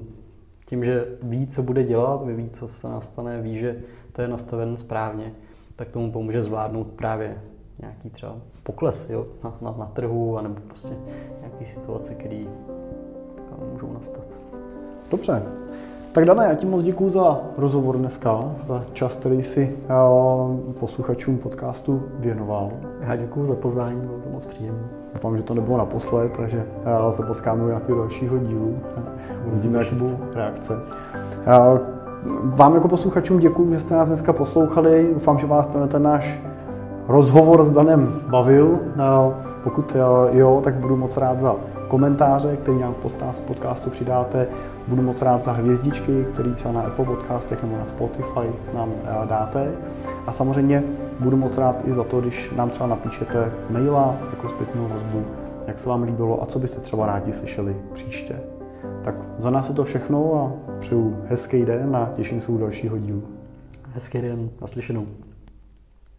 tím, 0.66 0.84
že 0.84 1.18
ví, 1.22 1.46
co 1.46 1.62
bude 1.62 1.84
dělat, 1.84 2.26
ví, 2.26 2.50
co 2.50 2.68
se 2.68 2.88
nastane, 2.88 3.42
ví, 3.42 3.58
že 3.58 3.80
to 4.12 4.22
je 4.22 4.28
nastaven 4.28 4.76
správně, 4.76 5.32
tak 5.76 5.88
tomu 5.88 6.12
pomůže 6.12 6.42
zvládnout 6.42 6.86
právě 6.86 7.42
nějaký 7.80 8.10
třeba 8.10 8.34
pokles 8.62 9.10
jo, 9.10 9.26
na, 9.44 9.54
na, 9.60 9.74
na 9.78 9.86
trhu, 9.86 10.38
anebo 10.38 10.54
prostě 10.66 10.94
nějaké 11.40 11.66
situace, 11.66 12.14
které 12.14 12.44
můžou 13.72 13.92
nastat. 13.92 14.26
Dobře. 15.10 15.42
Tak 16.12 16.24
Dana, 16.24 16.44
já 16.44 16.54
ti 16.54 16.66
moc 16.66 16.82
děkuji 16.82 17.08
za 17.08 17.40
rozhovor 17.58 17.96
dneska, 17.96 18.44
za 18.66 18.84
čas, 18.92 19.16
který 19.16 19.42
si 19.42 19.76
uh, 19.88 20.72
posluchačům 20.72 21.38
podcastu 21.38 22.02
věnoval. 22.18 22.70
Já 23.00 23.16
děkuji 23.16 23.44
za 23.44 23.54
pozvání, 23.54 24.00
bylo 24.00 24.18
to 24.18 24.30
moc 24.30 24.44
příjemné. 24.44 24.82
Doufám, 25.14 25.36
že 25.36 25.42
to 25.42 25.54
nebylo 25.54 25.78
naposled, 25.78 26.32
takže 26.36 26.66
uh, 27.06 27.12
se 27.12 27.22
potkáme 27.22 27.64
u 27.64 27.66
nějakého 27.66 27.98
dalšího 27.98 28.38
dílu. 28.38 28.78
Uvidíme, 29.46 29.78
jaké 29.78 29.94
budou 29.94 30.18
reakce. 30.34 30.72
Uh, 30.74 31.78
vám 32.42 32.74
jako 32.74 32.88
posluchačům 32.88 33.38
děkuji, 33.38 33.72
že 33.72 33.80
jste 33.80 33.94
nás 33.94 34.08
dneska 34.08 34.32
poslouchali. 34.32 35.10
Doufám, 35.12 35.38
že 35.38 35.46
vás 35.46 35.66
ten, 35.66 35.88
ten 35.88 36.02
náš 36.02 36.40
rozhovor 37.08 37.64
s 37.64 37.70
Danem 37.70 38.20
bavil. 38.30 38.78
Pokud 39.64 39.96
jo, 40.32 40.60
tak 40.64 40.74
budu 40.74 40.96
moc 40.96 41.16
rád 41.16 41.40
za 41.40 41.56
komentáře, 41.88 42.56
který 42.56 42.78
nám 42.78 42.94
v 42.94 43.40
podcastu 43.46 43.90
přidáte. 43.90 44.46
Budu 44.88 45.02
moc 45.02 45.22
rád 45.22 45.44
za 45.44 45.52
hvězdičky, 45.52 46.26
které 46.32 46.54
třeba 46.54 46.74
na 46.74 46.80
Apple 46.80 47.04
podcastech 47.04 47.62
nebo 47.62 47.76
na 47.76 47.86
Spotify 47.86 48.48
nám 48.74 48.92
dáte. 49.28 49.72
A 50.26 50.32
samozřejmě 50.32 50.84
budu 51.20 51.36
moc 51.36 51.58
rád 51.58 51.76
i 51.84 51.92
za 51.92 52.04
to, 52.04 52.20
když 52.20 52.52
nám 52.56 52.70
třeba 52.70 52.86
napíšete 52.86 53.52
maila 53.70 54.14
jako 54.30 54.48
zpětnou 54.48 54.88
vazbu, 54.88 55.24
jak 55.66 55.78
se 55.78 55.88
vám 55.88 56.02
líbilo 56.02 56.42
a 56.42 56.46
co 56.46 56.58
byste 56.58 56.80
třeba 56.80 57.06
rádi 57.06 57.32
slyšeli 57.32 57.76
příště. 57.92 58.40
Tak 59.04 59.14
za 59.38 59.50
nás 59.50 59.68
je 59.68 59.74
to 59.74 59.84
všechno 59.84 60.34
a 60.34 60.72
přeju 60.80 61.16
hezký 61.28 61.64
den 61.64 61.96
a 61.96 62.10
těším 62.16 62.40
se 62.40 62.52
u 62.52 62.58
dalšího 62.58 62.98
dílu. 62.98 63.22
Hezký 63.94 64.20
den, 64.20 64.50
naslyšenou. 64.60 65.06